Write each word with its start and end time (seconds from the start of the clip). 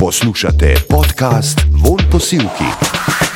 Poslušate 0.00 0.74
podcast 0.88 1.66
Von 1.72 1.98
Posilki. 2.10 3.29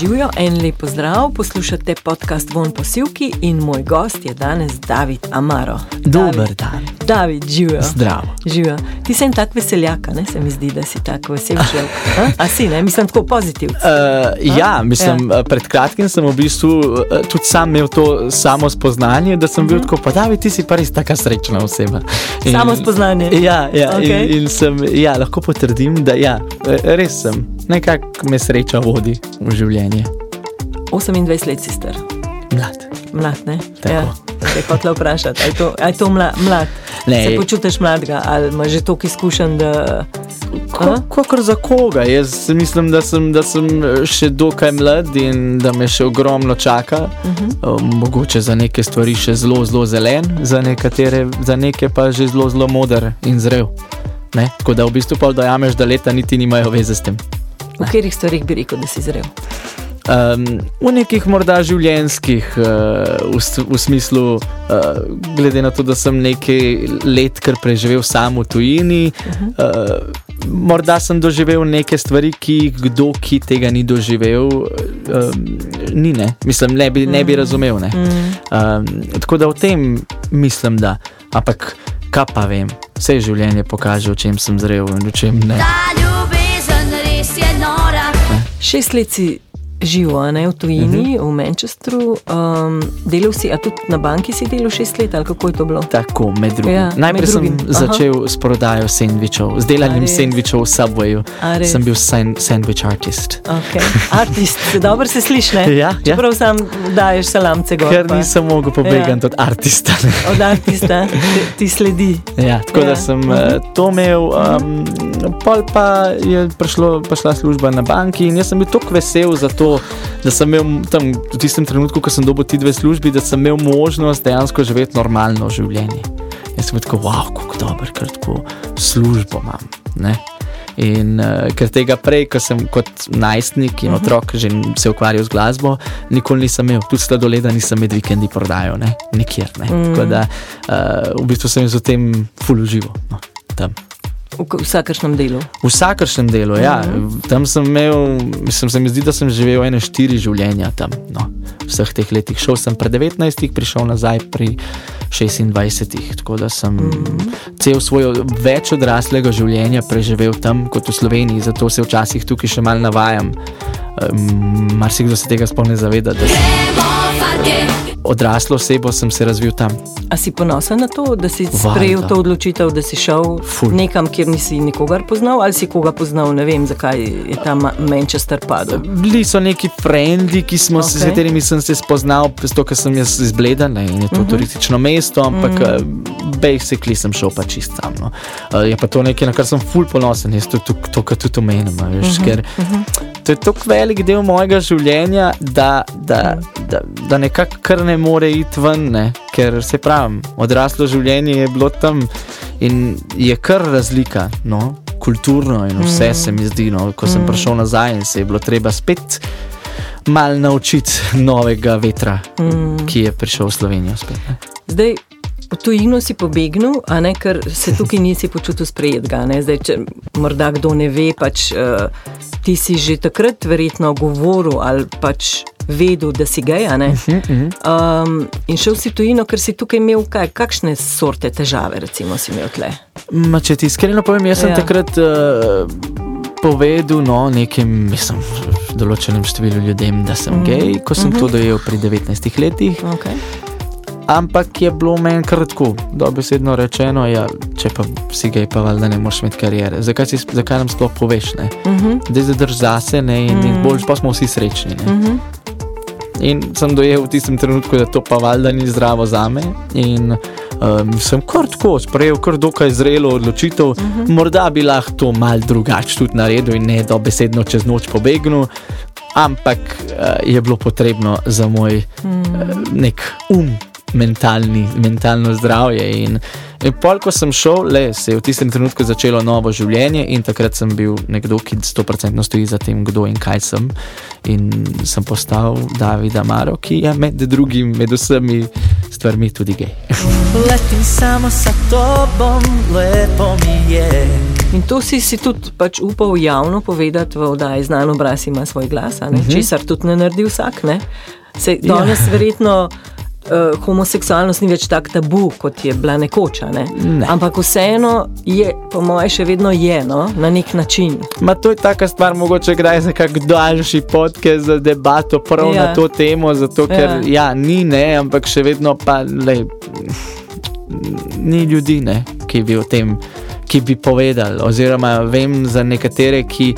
Živijo 0.00 0.28
en 0.36 0.62
lep 0.62 0.76
pozdrav, 0.76 1.30
poslušate 1.34 1.94
podcast 2.04 2.54
Von 2.54 2.70
Posilki 2.70 3.32
in 3.40 3.56
moj 3.56 3.82
gost 3.82 4.24
je 4.24 4.34
danes 4.34 4.72
David 4.88 5.18
Amaro. 5.30 5.78
Dober 6.04 6.32
David, 6.34 6.56
dan. 6.58 6.86
David, 7.06 7.44
živijo. 7.48 7.82
Zdravo. 7.82 8.22
Živijo. 8.46 8.76
Ti 9.06 9.14
si 9.14 9.24
en 9.24 9.32
tak 9.32 9.54
veseljak, 9.54 10.08
ne 10.14 10.24
se 10.32 10.40
mi 10.40 10.50
zdi, 10.50 10.70
da 10.70 10.82
si 10.82 11.04
tako 11.04 11.32
vesel 11.32 11.56
človek. 11.70 11.90
A? 12.18 12.44
A 12.44 12.48
si, 12.48 12.68
ne? 12.68 12.82
Mislim, 12.82 13.06
tako 13.06 13.26
pozitivno. 13.26 13.78
Uh, 13.78 14.56
ja, 14.58 14.82
mislim, 14.82 15.30
ja. 15.30 15.44
pred 15.44 15.62
kratkim 15.62 16.08
sem 16.08 16.26
v 16.26 16.32
bistvu 16.32 16.68
uh, 16.68 17.02
tudi 17.28 17.44
sam 17.44 17.68
imel 17.68 17.88
to 17.88 18.30
samo 18.30 18.70
spoznanje, 18.70 19.36
da 19.36 19.48
sem 19.48 19.66
bil 19.66 19.80
tako, 19.80 19.96
pa 20.04 20.10
da 20.10 20.36
ti 20.36 20.50
si 20.50 20.62
pa 20.62 20.76
res 20.76 20.92
taka 20.92 21.16
srečna 21.16 21.64
oseba. 21.64 22.00
In- 22.44 22.52
Samo 22.52 22.76
spoznanje? 22.76 23.30
Ja, 23.32 23.70
ja 23.74 23.90
Okej. 23.96 24.26
in, 24.26 24.42
in 24.42 24.48
sem, 24.48 24.78
ja, 24.92 25.16
lahko 25.18 25.40
potrdim, 25.40 26.04
da 26.04 26.14
ja, 26.14 26.40
res 26.82 27.22
sem. 27.22 27.53
Nekako 27.68 28.28
me 28.30 28.38
sreča 28.38 28.78
vodi 28.78 29.14
v 29.40 29.50
življenje. 29.50 30.04
28 30.92 31.46
let 31.46 31.60
si 31.60 31.70
star, 31.70 31.96
Mlad. 32.52 32.76
mlad, 33.12 33.36
ne? 33.46 33.58
Tako. 33.80 33.94
Ja. 33.94 34.14
Se 34.44 34.58
je 34.58 34.64
hotela 34.68 34.92
vprašati, 34.94 35.40
ali 35.42 35.50
je 35.50 35.54
to, 35.54 35.74
a 35.80 35.86
je 35.86 35.92
to 35.94 36.08
mla, 36.08 36.30
mlad? 36.38 36.66
Ne. 37.06 37.24
Se 37.24 37.36
počutiš 37.36 37.80
mladega 37.80 38.22
ali 38.24 38.48
imaš 38.48 38.68
že 38.68 38.80
toliko 38.80 39.06
izkušenj, 39.06 39.58
da. 39.58 40.04
Kakor 41.08 41.42
za 41.42 41.54
koga. 41.54 42.02
Jaz 42.02 42.48
mislim, 42.48 42.90
da 42.90 43.02
sem, 43.02 43.32
da 43.32 43.42
sem 43.42 43.68
še 44.04 44.28
dokaj 44.30 44.72
mlad 44.72 45.16
in 45.16 45.58
da 45.58 45.72
me 45.72 45.88
še 45.88 46.04
ogromno 46.04 46.54
čaka. 46.54 46.96
Uh 46.98 47.30
Mhm. 47.30 47.50
-huh. 47.52 47.94
Mogoče 47.94 48.40
za 48.40 48.54
neke 48.54 48.82
stvari 48.82 49.14
še 49.14 49.34
zelo, 49.34 49.64
zelo 49.64 49.86
zelen, 49.86 50.24
za, 50.42 50.60
nekatere, 50.62 51.26
za 51.42 51.56
neke 51.56 51.88
pa 51.88 52.10
že 52.12 52.26
zelo, 52.28 52.50
zelo 52.50 52.68
moder 52.68 53.12
in 53.22 53.40
zrel. 53.40 53.66
Ne? 54.34 54.50
Tako 54.58 54.74
da 54.74 54.84
v 54.84 54.90
bistvu 54.90 55.16
pa 55.16 55.32
dojameš, 55.32 55.74
da 55.74 55.84
leta 55.84 56.12
niti 56.12 56.38
nimajo 56.38 56.70
veze 56.70 56.94
s 56.94 57.00
tem. 57.00 57.16
V 57.74 57.84
katerih 57.84 58.14
stvarih 58.14 58.44
bi 58.44 58.62
rekel, 58.62 58.78
da 58.80 58.86
si 58.86 59.02
zrel? 59.02 59.26
Um, 60.04 60.44
v 60.84 60.90
nekih 60.92 61.24
morda 61.32 61.62
življenjskih, 61.64 62.58
uh, 62.60 63.30
v, 63.32 63.38
v 63.40 63.78
smislu, 63.80 64.24
uh, 64.36 64.98
glede 65.32 65.62
na 65.64 65.70
to, 65.72 65.80
da 65.80 65.96
sem 65.96 66.18
nekaj 66.20 67.06
let 67.08 67.40
kar 67.40 67.56
preživel 67.62 68.04
sam 68.04 68.36
v 68.42 68.44
tujini, 68.52 69.00
uh, 69.56 70.12
morda 70.44 70.98
sem 71.00 71.22
doživel 71.24 71.64
neke 71.64 71.96
stvari, 71.96 72.34
ki 72.36 72.58
jih 72.66 72.84
kdo, 72.84 73.08
ki 73.16 73.40
tega 73.48 73.72
ni 73.72 73.80
doživel, 73.80 74.52
um, 75.08 75.48
ni 75.96 76.12
ne. 76.12 76.34
Mislim, 76.44 76.76
ne 76.76 76.92
bi, 76.92 77.08
ne 77.08 77.24
bi 77.24 77.40
razumel. 77.40 77.80
Ne. 77.80 77.90
Um, 78.52 78.84
tako 79.24 79.40
da 79.40 79.48
v 79.48 79.56
tem 79.56 79.90
mislim, 80.28 80.76
da. 80.84 80.98
Ampak 81.32 81.72
kaj 82.12 82.28
pa 82.36 82.44
vem, 82.46 82.68
vse 83.00 83.22
življenje 83.24 83.64
pokaže, 83.64 84.12
v 84.12 84.20
čem 84.20 84.36
sem 84.36 84.60
zrel 84.60 84.84
in 84.84 85.00
v 85.08 85.16
čem 85.16 85.40
ne. 85.48 85.56
Ta 85.56 86.03
Šest 88.64 88.92
let 88.92 89.10
si 89.12 89.38
živel, 89.84 90.18
a 90.18 90.30
ne 90.30 90.48
v 90.48 90.52
tujini, 90.54 90.84
uh 90.84 90.94
Mhm. 91.16 91.28
-huh. 91.28 91.30
v 91.30 91.36
Manchesteru. 91.36 92.16
Um, 92.26 92.74
delal 93.04 93.32
si, 93.32 93.48
a 93.48 93.56
tudi 93.56 93.76
na 93.88 93.98
banki 93.98 94.32
si 94.32 94.46
delal 94.46 94.70
šest 94.70 94.98
let, 94.98 95.14
ali 95.14 95.24
kako 95.24 95.48
je 95.48 95.54
to 95.54 95.64
bilo? 95.64 95.82
Tako, 95.82 96.32
med 96.32 96.52
drugim. 96.52 96.72
Ja, 96.72 96.80
Ja, 96.80 96.86
med 96.86 96.98
Najprej 96.98 97.26
sem 97.26 97.32
drugim. 97.34 97.56
Aha. 97.60 97.72
začel 97.76 98.26
s 98.26 98.36
prodajo 98.36 98.88
sendvičev, 98.88 99.48
z 99.58 99.66
delanjem 99.66 100.08
sendvičev 100.08 100.60
v 100.60 100.66
Subwayu. 100.66 101.22
Sem 101.64 101.82
bil 101.82 101.94
san, 101.94 102.34
sandwich 102.36 102.84
artist. 102.84 103.40
Okay. 103.44 103.82
Artist, 104.12 104.58
dobro 104.76 105.06
se 105.06 105.20
sliši, 105.20 105.56
ne? 105.56 105.62
Ja, 105.66 105.76
ja. 105.76 105.94
Čeprav 106.06 106.32
sam 106.34 106.56
daješ 106.90 107.26
salamce 107.26 107.76
gor. 107.76 107.88
Ker 107.88 108.06
pa 108.06 108.16
nisem 108.16 108.44
mogel 108.44 108.70
pobegati 108.72 109.10
Ja. 109.12 109.16
od 109.22 109.34
artista. 109.38 109.92
ne. 110.04 110.12
Od 110.30 110.40
artista 110.42 111.06
ti, 111.06 111.18
ti 111.58 111.68
sledi. 111.68 112.20
Ja, 112.38 112.60
tako 112.60 112.80
Ja. 112.80 112.86
da 112.86 112.96
sem 112.96 113.20
uh, 113.22 113.36
to 113.74 113.88
imel, 113.88 114.22
um, 114.22 114.84
pol 115.38 115.62
pa 115.66 115.86
je 116.20 116.48
prišlo, 116.50 117.00
prišla 117.00 117.34
služba 117.34 117.70
na 117.70 117.82
banki 117.82 118.26
in 118.26 118.36
jaz 118.36 118.46
sem 118.46 118.58
bil 118.58 118.68
tako 118.68 118.86
vesel 118.90 119.32
za 119.34 119.48
to, 119.48 119.73
da 120.24 120.32
sem 120.32 120.54
imel 120.54 120.84
tam 120.90 121.12
v 121.12 121.40
tistem 121.40 121.66
trenutku, 121.68 122.00
ko 122.00 122.12
sem 122.12 122.26
dobil 122.26 122.46
ti 122.48 122.60
dve 122.60 122.72
službi, 122.72 123.12
da 123.14 123.22
sem 123.24 123.40
imel 123.40 123.58
možnost 123.60 124.24
dejansko 124.24 124.64
živeti 124.64 124.96
normalno 124.98 125.50
življenje. 125.52 126.02
Jaz 126.54 126.70
sem 126.70 126.80
tako, 126.80 127.02
wow, 127.04 127.32
kako 127.34 127.58
dobro, 127.60 127.90
ker 127.94 128.12
tako 128.14 128.38
službo 128.78 129.42
imam. 129.42 129.68
Ne? 130.00 130.14
In 130.82 131.20
uh, 131.22 131.46
ker 131.54 131.70
tega 131.70 131.94
prej, 132.00 132.26
ko 132.32 132.40
sem 132.42 132.64
kot 132.74 133.06
najstnik 133.14 133.84
in 133.86 133.94
otrok 133.94 134.34
že 134.34 134.50
se 134.80 134.90
ukvarjal 134.90 135.26
z 135.26 135.30
glasbo, 135.30 135.76
nikoli 136.10 136.48
nisem 136.48 136.66
imel, 136.66 136.82
tudi 136.90 137.04
sladoleda 137.04 137.52
nisem 137.54 137.78
med 137.78 137.94
vikendi 137.94 138.30
prodajal, 138.30 138.78
ne? 138.82 138.94
nikjer. 139.14 139.52
Ne? 139.62 139.70
Mm. 139.70 139.90
Tako 139.92 140.06
da 140.10 140.26
uh, 140.26 141.10
v 141.22 141.26
bistvu 141.30 141.50
sem 141.50 141.66
jaz 141.66 141.78
v 141.78 141.84
tem 141.86 142.12
full 142.42 142.66
užival. 142.66 142.94
No, 143.12 143.22
tam. 143.54 143.74
V 144.38 144.60
vsakršnem 144.64 145.16
delu. 145.16 145.40
V 145.62 145.70
vsakršnem 145.70 146.28
delu, 146.30 146.58
ja. 146.58 146.82
Tam 147.28 147.46
sem 147.46 147.66
imel, 147.66 148.18
mislim, 148.46 148.70
se 148.70 148.80
mi 148.80 148.88
zdi, 148.88 149.04
da 149.06 149.12
sem 149.14 149.30
živel 149.30 149.64
ene 149.66 149.80
štiri 149.82 150.18
življenja 150.20 150.72
tam. 150.76 150.94
No, 151.14 151.28
vseh 151.64 151.92
teh 151.94 152.12
letih. 152.14 152.38
Šel 152.40 152.58
sem 152.60 152.78
pri 152.78 152.92
19, 152.96 153.46
prišel 153.54 153.86
nazaj 153.88 154.24
pri 154.34 154.54
26. 155.14 156.18
Tako 156.20 156.40
da 156.42 156.50
sem 156.52 156.78
cel 157.62 157.80
svoj 157.80 158.12
več 158.44 158.74
odraslega 158.74 159.32
življenja 159.34 159.84
preživel 159.88 160.34
tam 160.34 160.66
kot 160.72 160.90
v 160.90 160.98
Sloveniji, 160.98 161.46
zato 161.46 161.70
se 161.70 161.84
včasih 161.86 162.26
tukaj 162.26 162.56
še 162.56 162.64
mal 162.66 162.82
navajam. 162.82 163.32
Um, 163.94 164.74
Marsikdo 164.80 165.16
se 165.16 165.30
tega 165.30 165.46
sploh 165.46 165.70
ne 165.70 165.78
zaveda, 165.78 166.16
da 166.18 166.26
sem 166.26 166.48
Gremo 166.74 166.90
fantje, 167.20 167.93
odraslo 168.04 168.56
osebo 168.56 168.92
sem 168.92 169.10
se 169.10 169.24
razvil 169.24 169.52
tam. 169.52 169.70
A 170.10 170.16
si 170.16 170.30
ponosen 170.30 170.80
na 170.80 170.88
to, 170.88 171.16
da 171.16 171.28
si 171.28 171.44
Valjda. 171.44 171.58
sprejel 171.58 172.02
to 172.08 172.14
odločitev, 172.14 172.70
da 172.70 172.82
si 172.82 172.96
šel 172.96 173.38
Ful. 173.42 173.72
nekam, 173.72 174.06
kjer 174.06 174.28
nisi 174.28 174.60
nikogar 174.60 175.06
poznal, 175.08 175.42
ali 175.42 175.52
si 175.52 175.66
koga 175.66 175.92
poznal, 175.92 176.34
ne 176.34 176.44
vem, 176.44 176.66
zakaj 176.66 177.00
je 177.02 177.36
tam 177.44 177.64
Manchester 177.78 178.40
padel. 178.48 178.78
Bili 178.78 179.24
so 179.24 179.40
neki 179.40 179.68
frendi, 179.82 180.42
ki 180.42 180.58
smo, 180.58 180.78
okay. 180.78 180.98
s 180.98 181.04
katerimi 181.04 181.40
sem 181.40 181.62
se 181.62 181.74
spoznal, 181.74 182.30
zato 182.42 182.64
ker 182.64 182.76
sem 182.76 182.96
jaz 182.96 183.16
izbledan 183.20 183.72
ne, 183.72 183.86
in 183.86 184.02
je 184.02 184.08
to 184.08 184.20
uh 184.20 184.26
-huh. 184.26 184.30
turistično 184.30 184.78
mesto, 184.78 185.22
ampak 185.22 185.52
uh 185.52 185.58
-huh. 185.58 185.84
basically 186.40 186.94
sem 186.94 187.12
šel 187.12 187.30
pa 187.30 187.42
čist 187.42 187.72
sam. 187.82 187.94
No. 188.00 188.10
Uh, 188.52 188.68
je 188.68 188.76
pa 188.76 188.86
to 188.86 189.02
nekaj, 189.02 189.26
na 189.26 189.32
kar 189.32 189.46
sem 189.46 189.60
ful 189.60 189.86
ponosen, 189.92 190.34
jaz 190.34 190.46
to, 190.46 190.58
to, 190.58 190.74
to 190.92 191.02
kar 191.02 191.16
tudi 191.16 191.40
veš, 191.40 191.64
uh 191.70 191.88
-huh. 191.88 192.24
ker 192.24 192.44
uh 192.58 192.64
-huh. 192.64 193.13
To 193.24 193.32
je 193.32 193.36
tako 193.36 193.60
velik 193.66 194.02
del 194.04 194.22
mojega 194.22 194.60
življenja, 194.60 195.30
da, 195.40 195.84
da, 195.94 196.36
da, 196.68 196.80
da 197.08 197.18
nekako 197.18 197.60
kar 197.64 197.84
ne 197.84 197.96
more 197.96 198.28
iti 198.30 198.60
ven, 198.60 198.90
ne. 198.92 199.04
ker 199.34 199.58
se 199.64 199.78
pravim, 199.82 200.20
odraslo 200.36 200.86
življenje 200.86 201.38
je 201.38 201.48
bilo 201.54 201.70
tam 201.70 202.04
in 202.60 202.98
je 203.16 203.36
kar 203.36 203.64
razlika. 203.72 204.28
No. 204.44 204.74
Kulturno 205.04 205.66
in 205.68 205.82
vse 205.82 206.10
mm. 206.10 206.16
se 206.16 206.32
mi 206.32 206.46
zdi, 206.48 206.70
no, 206.72 206.86
ko 206.96 207.08
sem 207.10 207.24
mm. 207.24 207.28
prišel 207.28 207.58
nazaj 207.58 207.96
in 207.98 208.04
se 208.08 208.22
je 208.22 208.28
bilo 208.28 208.38
treba 208.40 208.72
spet 208.72 209.18
malo 210.08 210.38
naučiti 210.38 211.18
novega 211.20 211.76
vetra, 211.76 212.18
mm. 212.40 212.86
ki 212.86 213.08
je 213.08 213.12
prišel 213.12 213.50
v 213.50 213.56
Slovenijo. 213.58 213.96
Spet, 214.00 214.20
ne. 214.28 214.36
Zdaj, 214.68 214.94
v 215.54 215.62
tujino 215.62 216.00
si 216.00 216.14
pobegnil, 216.18 216.82
ne, 217.00 217.14
ker 217.14 217.40
se 217.50 217.74
tukaj 217.78 218.02
nisi 218.02 218.28
počutil 218.28 218.66
sprejetega. 218.66 219.24
Zdaj, 219.42 219.58
če 219.64 219.78
morda 220.20 220.50
kdo 220.54 220.74
ne 220.74 220.90
ve, 220.92 221.12
pač 221.16 221.52
uh, 221.54 221.88
ti 222.44 222.56
si 222.58 222.76
že 222.78 222.98
takrat 223.00 223.46
verjetno 223.48 223.94
govoril 223.96 224.60
ali 224.60 224.86
pač 225.00 225.44
vedel, 225.68 226.12
da 226.12 226.26
si 226.26 226.42
gej. 226.44 226.66
a 226.68 226.76
ne. 226.76 226.92
Um, 227.64 228.26
in 228.46 228.60
šel 228.60 228.76
si 228.76 228.92
tujino, 228.92 229.24
ker 229.24 229.40
si 229.40 229.54
tukaj 229.56 229.80
imel 229.80 230.04
kaj, 230.10 230.28
kakšne 230.36 230.76
sorte 230.76 231.30
težave, 231.32 231.80
recimo, 231.80 232.18
si 232.20 232.34
imel 232.34 232.50
tle. 232.52 232.68
Ma, 233.16 233.40
če 233.40 233.56
ti 233.56 233.70
iskreno 233.72 234.04
povem, 234.04 234.28
jaz 234.32 234.44
sem 234.44 234.52
Ja. 234.52 234.58
ja. 234.58 234.60
takrat 234.60 234.92
uh, 235.00 235.64
povedal 236.42 237.00
no, 237.00 237.30
nekim, 237.32 237.88
mislim, 237.88 238.20
določenem 238.76 239.24
številu 239.24 239.64
ljudem, 239.70 240.04
da 240.04 240.18
sem 240.18 240.36
mm. 240.36 240.44
gej, 240.44 240.76
ko 240.84 240.94
sem 240.94 241.08
mm 241.08 241.16
-hmm. 241.16 241.20
to 241.20 241.28
dojel 241.38 241.58
pri 241.64 241.80
19 241.80 242.38
letih. 242.38 242.84
Okay. 242.98 243.43
Ampak 244.06 244.62
je 244.62 244.70
bilo 244.70 244.96
meni 244.96 245.22
kratko, 245.22 245.74
dobesedno 245.92 246.56
rečeno, 246.56 247.06
ja, 247.08 247.24
če 247.56 247.70
pa 247.72 247.84
si 248.12 248.28
gej, 248.30 248.46
pa 248.52 248.60
valjda 248.60 248.90
ne 248.92 248.98
moreš 249.00 249.22
imeti 249.22 249.40
kariere. 249.40 249.80
Zakaj, 249.82 250.06
si, 250.12 250.18
zakaj 250.32 250.60
nam 250.60 250.68
sploh 250.68 250.92
poveš? 250.98 251.34
Ne? 251.40 251.48
Uh 251.64 251.72
-huh. 251.72 252.12
Da 252.12 252.22
zadrž 252.22 252.52
zase 252.52 253.02
ne, 253.02 253.26
in, 253.26 253.38
mm. 253.38 253.46
in 253.46 253.62
boljš 253.62 253.86
pa 253.86 253.96
smo 253.96 254.10
vsi 254.10 254.26
srečni. 254.26 254.76
Ne? 254.76 254.92
Uh 254.92 254.98
-huh. 254.98 255.18
In 256.20 256.42
sem 256.54 256.74
dojel 256.74 257.02
v 257.02 257.08
tistem 257.08 257.38
trenutku, 257.38 257.76
da 257.76 257.86
to 257.86 258.00
pa 258.00 258.16
valjda 258.16 258.52
ni 258.52 258.66
zdravo 258.66 259.06
za 259.06 259.28
me. 259.28 259.42
In 259.74 260.12
um, 260.12 261.00
sem 261.00 261.20
kar 261.20 261.46
tako 261.46 261.78
sprejel, 261.78 262.16
kar 262.16 262.36
dokaj 262.36 262.70
zrelo 262.70 263.08
odločitev. 263.08 263.66
Uh 263.66 263.76
-huh. 263.76 264.08
Morda 264.08 264.50
bi 264.50 264.62
lahko 264.62 264.92
to 264.92 265.12
mal 265.12 265.38
drugače 265.38 265.98
tudi 265.98 266.16
naredil 266.16 266.54
in 266.54 266.66
ne 266.66 266.82
dobesedno 266.82 267.44
čez 267.44 267.66
noč 267.66 267.88
pobegnil. 267.88 268.46
Ampak 269.14 269.58
uh, 269.58 270.32
je 270.34 270.40
bilo 270.40 270.56
potrebno 270.56 271.18
za 271.26 271.48
moj 271.48 271.76
uh, 271.76 272.12
nek 272.72 273.02
um, 273.28 273.50
mentalni, 273.94 274.68
mentalno 274.76 275.34
zdravje. 275.34 275.86
In, 276.02 276.18
in 276.64 276.74
pol, 276.80 277.00
ko 277.02 277.12
sem 277.14 277.32
šel, 277.32 277.70
le, 277.72 277.84
se 277.94 278.12
je 278.12 278.18
v 278.18 278.24
tistem 278.24 278.50
trenutku 278.50 278.84
začelo 278.84 279.22
novo 279.22 279.52
življenje, 279.54 280.04
in 280.14 280.24
takrat 280.26 280.56
sem 280.58 280.70
bil 280.76 280.96
nekdo, 281.08 281.38
ki 281.38 281.60
100% 281.62 282.26
stoji 282.26 282.46
za 282.50 282.58
tem, 282.58 282.84
kdo 282.84 283.06
in 283.10 283.18
kaj 283.18 283.40
sem. 283.40 283.70
In 284.30 284.50
sem 284.84 285.04
postal 285.04 285.58
David 285.78 286.16
Amaro, 286.20 286.56
ki 286.56 286.82
je 286.84 286.94
med 286.98 287.26
drugim, 287.28 287.74
med 287.78 287.92
vsemi 287.92 288.42
stvarmi 288.90 289.30
tudi 289.34 289.56
gej. 289.58 289.72
Letim 290.48 290.84
samo 290.84 291.30
sa 291.30 291.52
tobom, 291.70 292.42
lepo 292.74 293.34
mi 293.44 293.74
je. 293.74 294.06
In 294.54 294.62
to 294.62 294.78
si, 294.80 295.00
si 295.02 295.18
tudi 295.18 295.50
pač 295.58 295.80
upal 295.82 296.14
javno 296.16 296.60
povedati 296.60 297.18
v 297.18 297.26
oddaji 297.34 297.64
Znan 297.64 297.90
obraz 297.90 298.26
ima 298.26 298.46
svoj 298.46 298.68
glas, 298.70 299.00
uh 299.02 299.08
-huh. 299.08 299.32
česar 299.32 299.64
tudi 299.64 299.86
ne 299.86 299.96
naredi 299.96 300.24
vsak. 300.24 300.62
Ne? 300.62 300.80
Se, 301.38 301.58
danes 301.62 302.00
ja. 302.00 302.12
verjetno 302.12 302.68
uh, 303.30 303.58
homoseksualnost 303.64 304.42
ni 304.42 304.48
več 304.48 304.66
tako 304.68 304.92
tabu, 304.92 305.22
kot 305.38 305.64
je 305.64 305.74
bila 305.74 305.96
nekoč. 305.98 306.40
Ne? 306.52 306.66
Ne. 306.84 307.06
Ampak 307.08 307.38
vseeno 307.38 308.06
je, 308.24 308.52
po 308.72 308.80
mojem, 308.80 309.08
še 309.10 309.24
vedno 309.24 309.50
je 309.54 309.80
no? 309.84 310.10
na 310.16 310.30
nek 310.30 310.54
način. 310.54 310.98
Ma 311.20 311.34
to 311.34 311.50
je 311.50 311.56
taka 311.56 311.88
stvar, 311.88 312.14
mogoče 312.14 312.54
kdaj 312.54 312.80
za 312.80 312.92
kak 312.92 313.18
daljši 313.26 313.80
podcast 313.92 314.44
za 314.46 314.58
debato 314.58 315.18
prav 315.18 315.54
Ja. 315.54 315.64
na 315.66 315.74
to 315.74 315.88
temo, 315.88 316.34
zato 316.34 316.66
ker 316.66 316.88
Ja. 316.90 317.00
ja. 317.06 317.34
ni 317.34 317.64
ne, 317.64 317.96
ampak 317.96 318.26
še 318.26 318.42
vedno 318.42 318.76
pa 318.76 319.02
lej, 319.02 319.44
ni 321.18 321.44
ljudi, 321.44 321.80
ne, 321.80 322.04
ki 322.26 322.42
bi 322.42 322.56
o 322.56 322.62
tem, 322.62 322.96
ki 323.48 323.60
bi 323.60 323.76
povedali, 323.76 324.40
oziroma 324.42 324.98
vem 325.00 325.46
za 325.46 325.62
nekatere, 325.62 326.22
ki. 326.28 326.54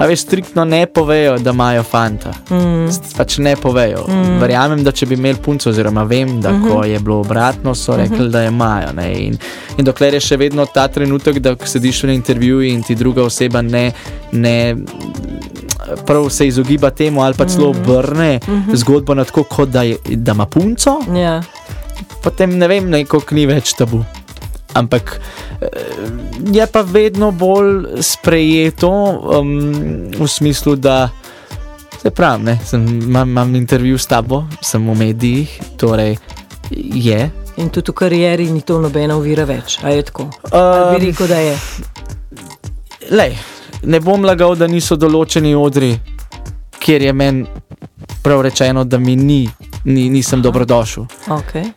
A 0.00 0.06
veš, 0.08 0.20
striktno 0.24 0.64
ne 0.64 0.86
povejo, 0.86 1.38
da 1.38 1.50
imajo 1.50 1.82
fanta. 1.82 2.32
Mm. 2.50 2.88
Pač 3.16 3.38
ne 3.38 3.52
povejo. 3.56 4.06
Mm. 4.08 4.38
Verjamem, 4.40 4.84
da 4.84 4.94
če 4.96 5.06
bi 5.06 5.18
imeli 5.18 5.36
punco, 5.44 5.68
oziroma 5.70 6.06
vem, 6.08 6.40
da 6.40 6.52
mm 6.52 6.62
-hmm. 6.62 6.72
ko 6.72 6.84
je 6.84 6.98
bilo 6.98 7.18
obratno, 7.20 7.74
so 7.74 7.96
rekli, 7.96 8.16
mm 8.16 8.22
-hmm. 8.22 8.30
da 8.30 8.44
imajo. 8.44 8.92
ne. 8.92 9.12
In, 9.12 9.38
in 9.76 9.84
dokler 9.84 10.14
je 10.14 10.20
še 10.20 10.36
vedno 10.36 10.66
ta 10.66 10.88
trenutek, 10.88 11.38
da 11.38 11.56
sediš 11.64 12.02
v 12.02 12.08
intervjuju 12.08 12.68
in 12.68 12.82
ti 12.82 12.94
druga 12.94 13.22
oseba 13.22 13.62
ne, 13.62 13.92
ne 14.32 14.76
prav 16.06 16.30
se 16.30 16.46
izogiba 16.46 16.90
temu, 16.90 17.22
ali 17.22 17.34
pa 17.34 17.44
celo 17.44 17.68
obrne 17.68 18.40
mm 18.48 18.52
-hmm. 18.52 18.76
zgodbo 18.76 19.14
na 19.14 19.24
tako, 19.24 19.42
kot 19.42 19.68
da, 19.68 19.82
je, 19.82 19.96
da 20.04 20.32
ima 20.32 20.46
punco, 20.46 21.00
Ja. 21.14 21.42
potem 22.22 22.58
ne 22.58 22.68
vem, 22.68 22.90
neko 22.90 23.20
ni 23.30 23.46
več 23.46 23.72
tabu. 23.72 24.04
Ampak 24.74 25.20
eh, 25.60 25.68
je 26.52 26.66
pa 26.66 26.82
vedno 26.82 27.30
bolj 27.30 28.02
sprejeto 28.02 28.90
um, 28.90 30.10
v 30.18 30.28
smislu, 30.28 30.76
da 30.76 31.08
se 32.02 32.10
pravi, 32.10 32.44
ne, 32.44 32.58
sem, 32.64 32.86
imam, 33.02 33.28
imam 33.28 33.54
intervju 33.54 33.98
s 33.98 34.06
tabo, 34.06 34.44
sem 34.62 34.90
v 34.90 34.94
medijih, 34.94 35.60
torej 35.76 36.16
je. 36.94 37.30
In 37.56 37.68
tudi 37.68 37.90
v 37.90 37.94
karieri 37.94 38.50
ni 38.50 38.62
to 38.62 38.78
nobena 38.80 39.16
ovira 39.16 39.44
več. 39.44 39.80
A 39.82 39.90
je 39.90 40.02
tako? 40.02 40.30
Ali 40.52 40.98
bi 40.98 41.04
Um, 41.04 41.06
rekel, 41.06 41.26
da 41.28 41.38
je. 41.38 41.58
lej, 43.10 43.36
ne 43.82 44.00
bom 44.00 44.24
lagal, 44.24 44.56
da 44.56 44.66
niso 44.66 44.96
določeni 44.96 45.54
odri, 45.54 45.92
kjer 46.80 47.02
je 47.02 47.12
meni 47.12 47.46
prav 48.22 48.40
rečeno, 48.42 48.84
da 48.84 48.98
mi 48.98 49.16
ni, 49.16 49.48
ni 49.84 50.08
nisem 50.10 50.42
dobrodošel, 50.42 51.06
Okay. 51.28 51.72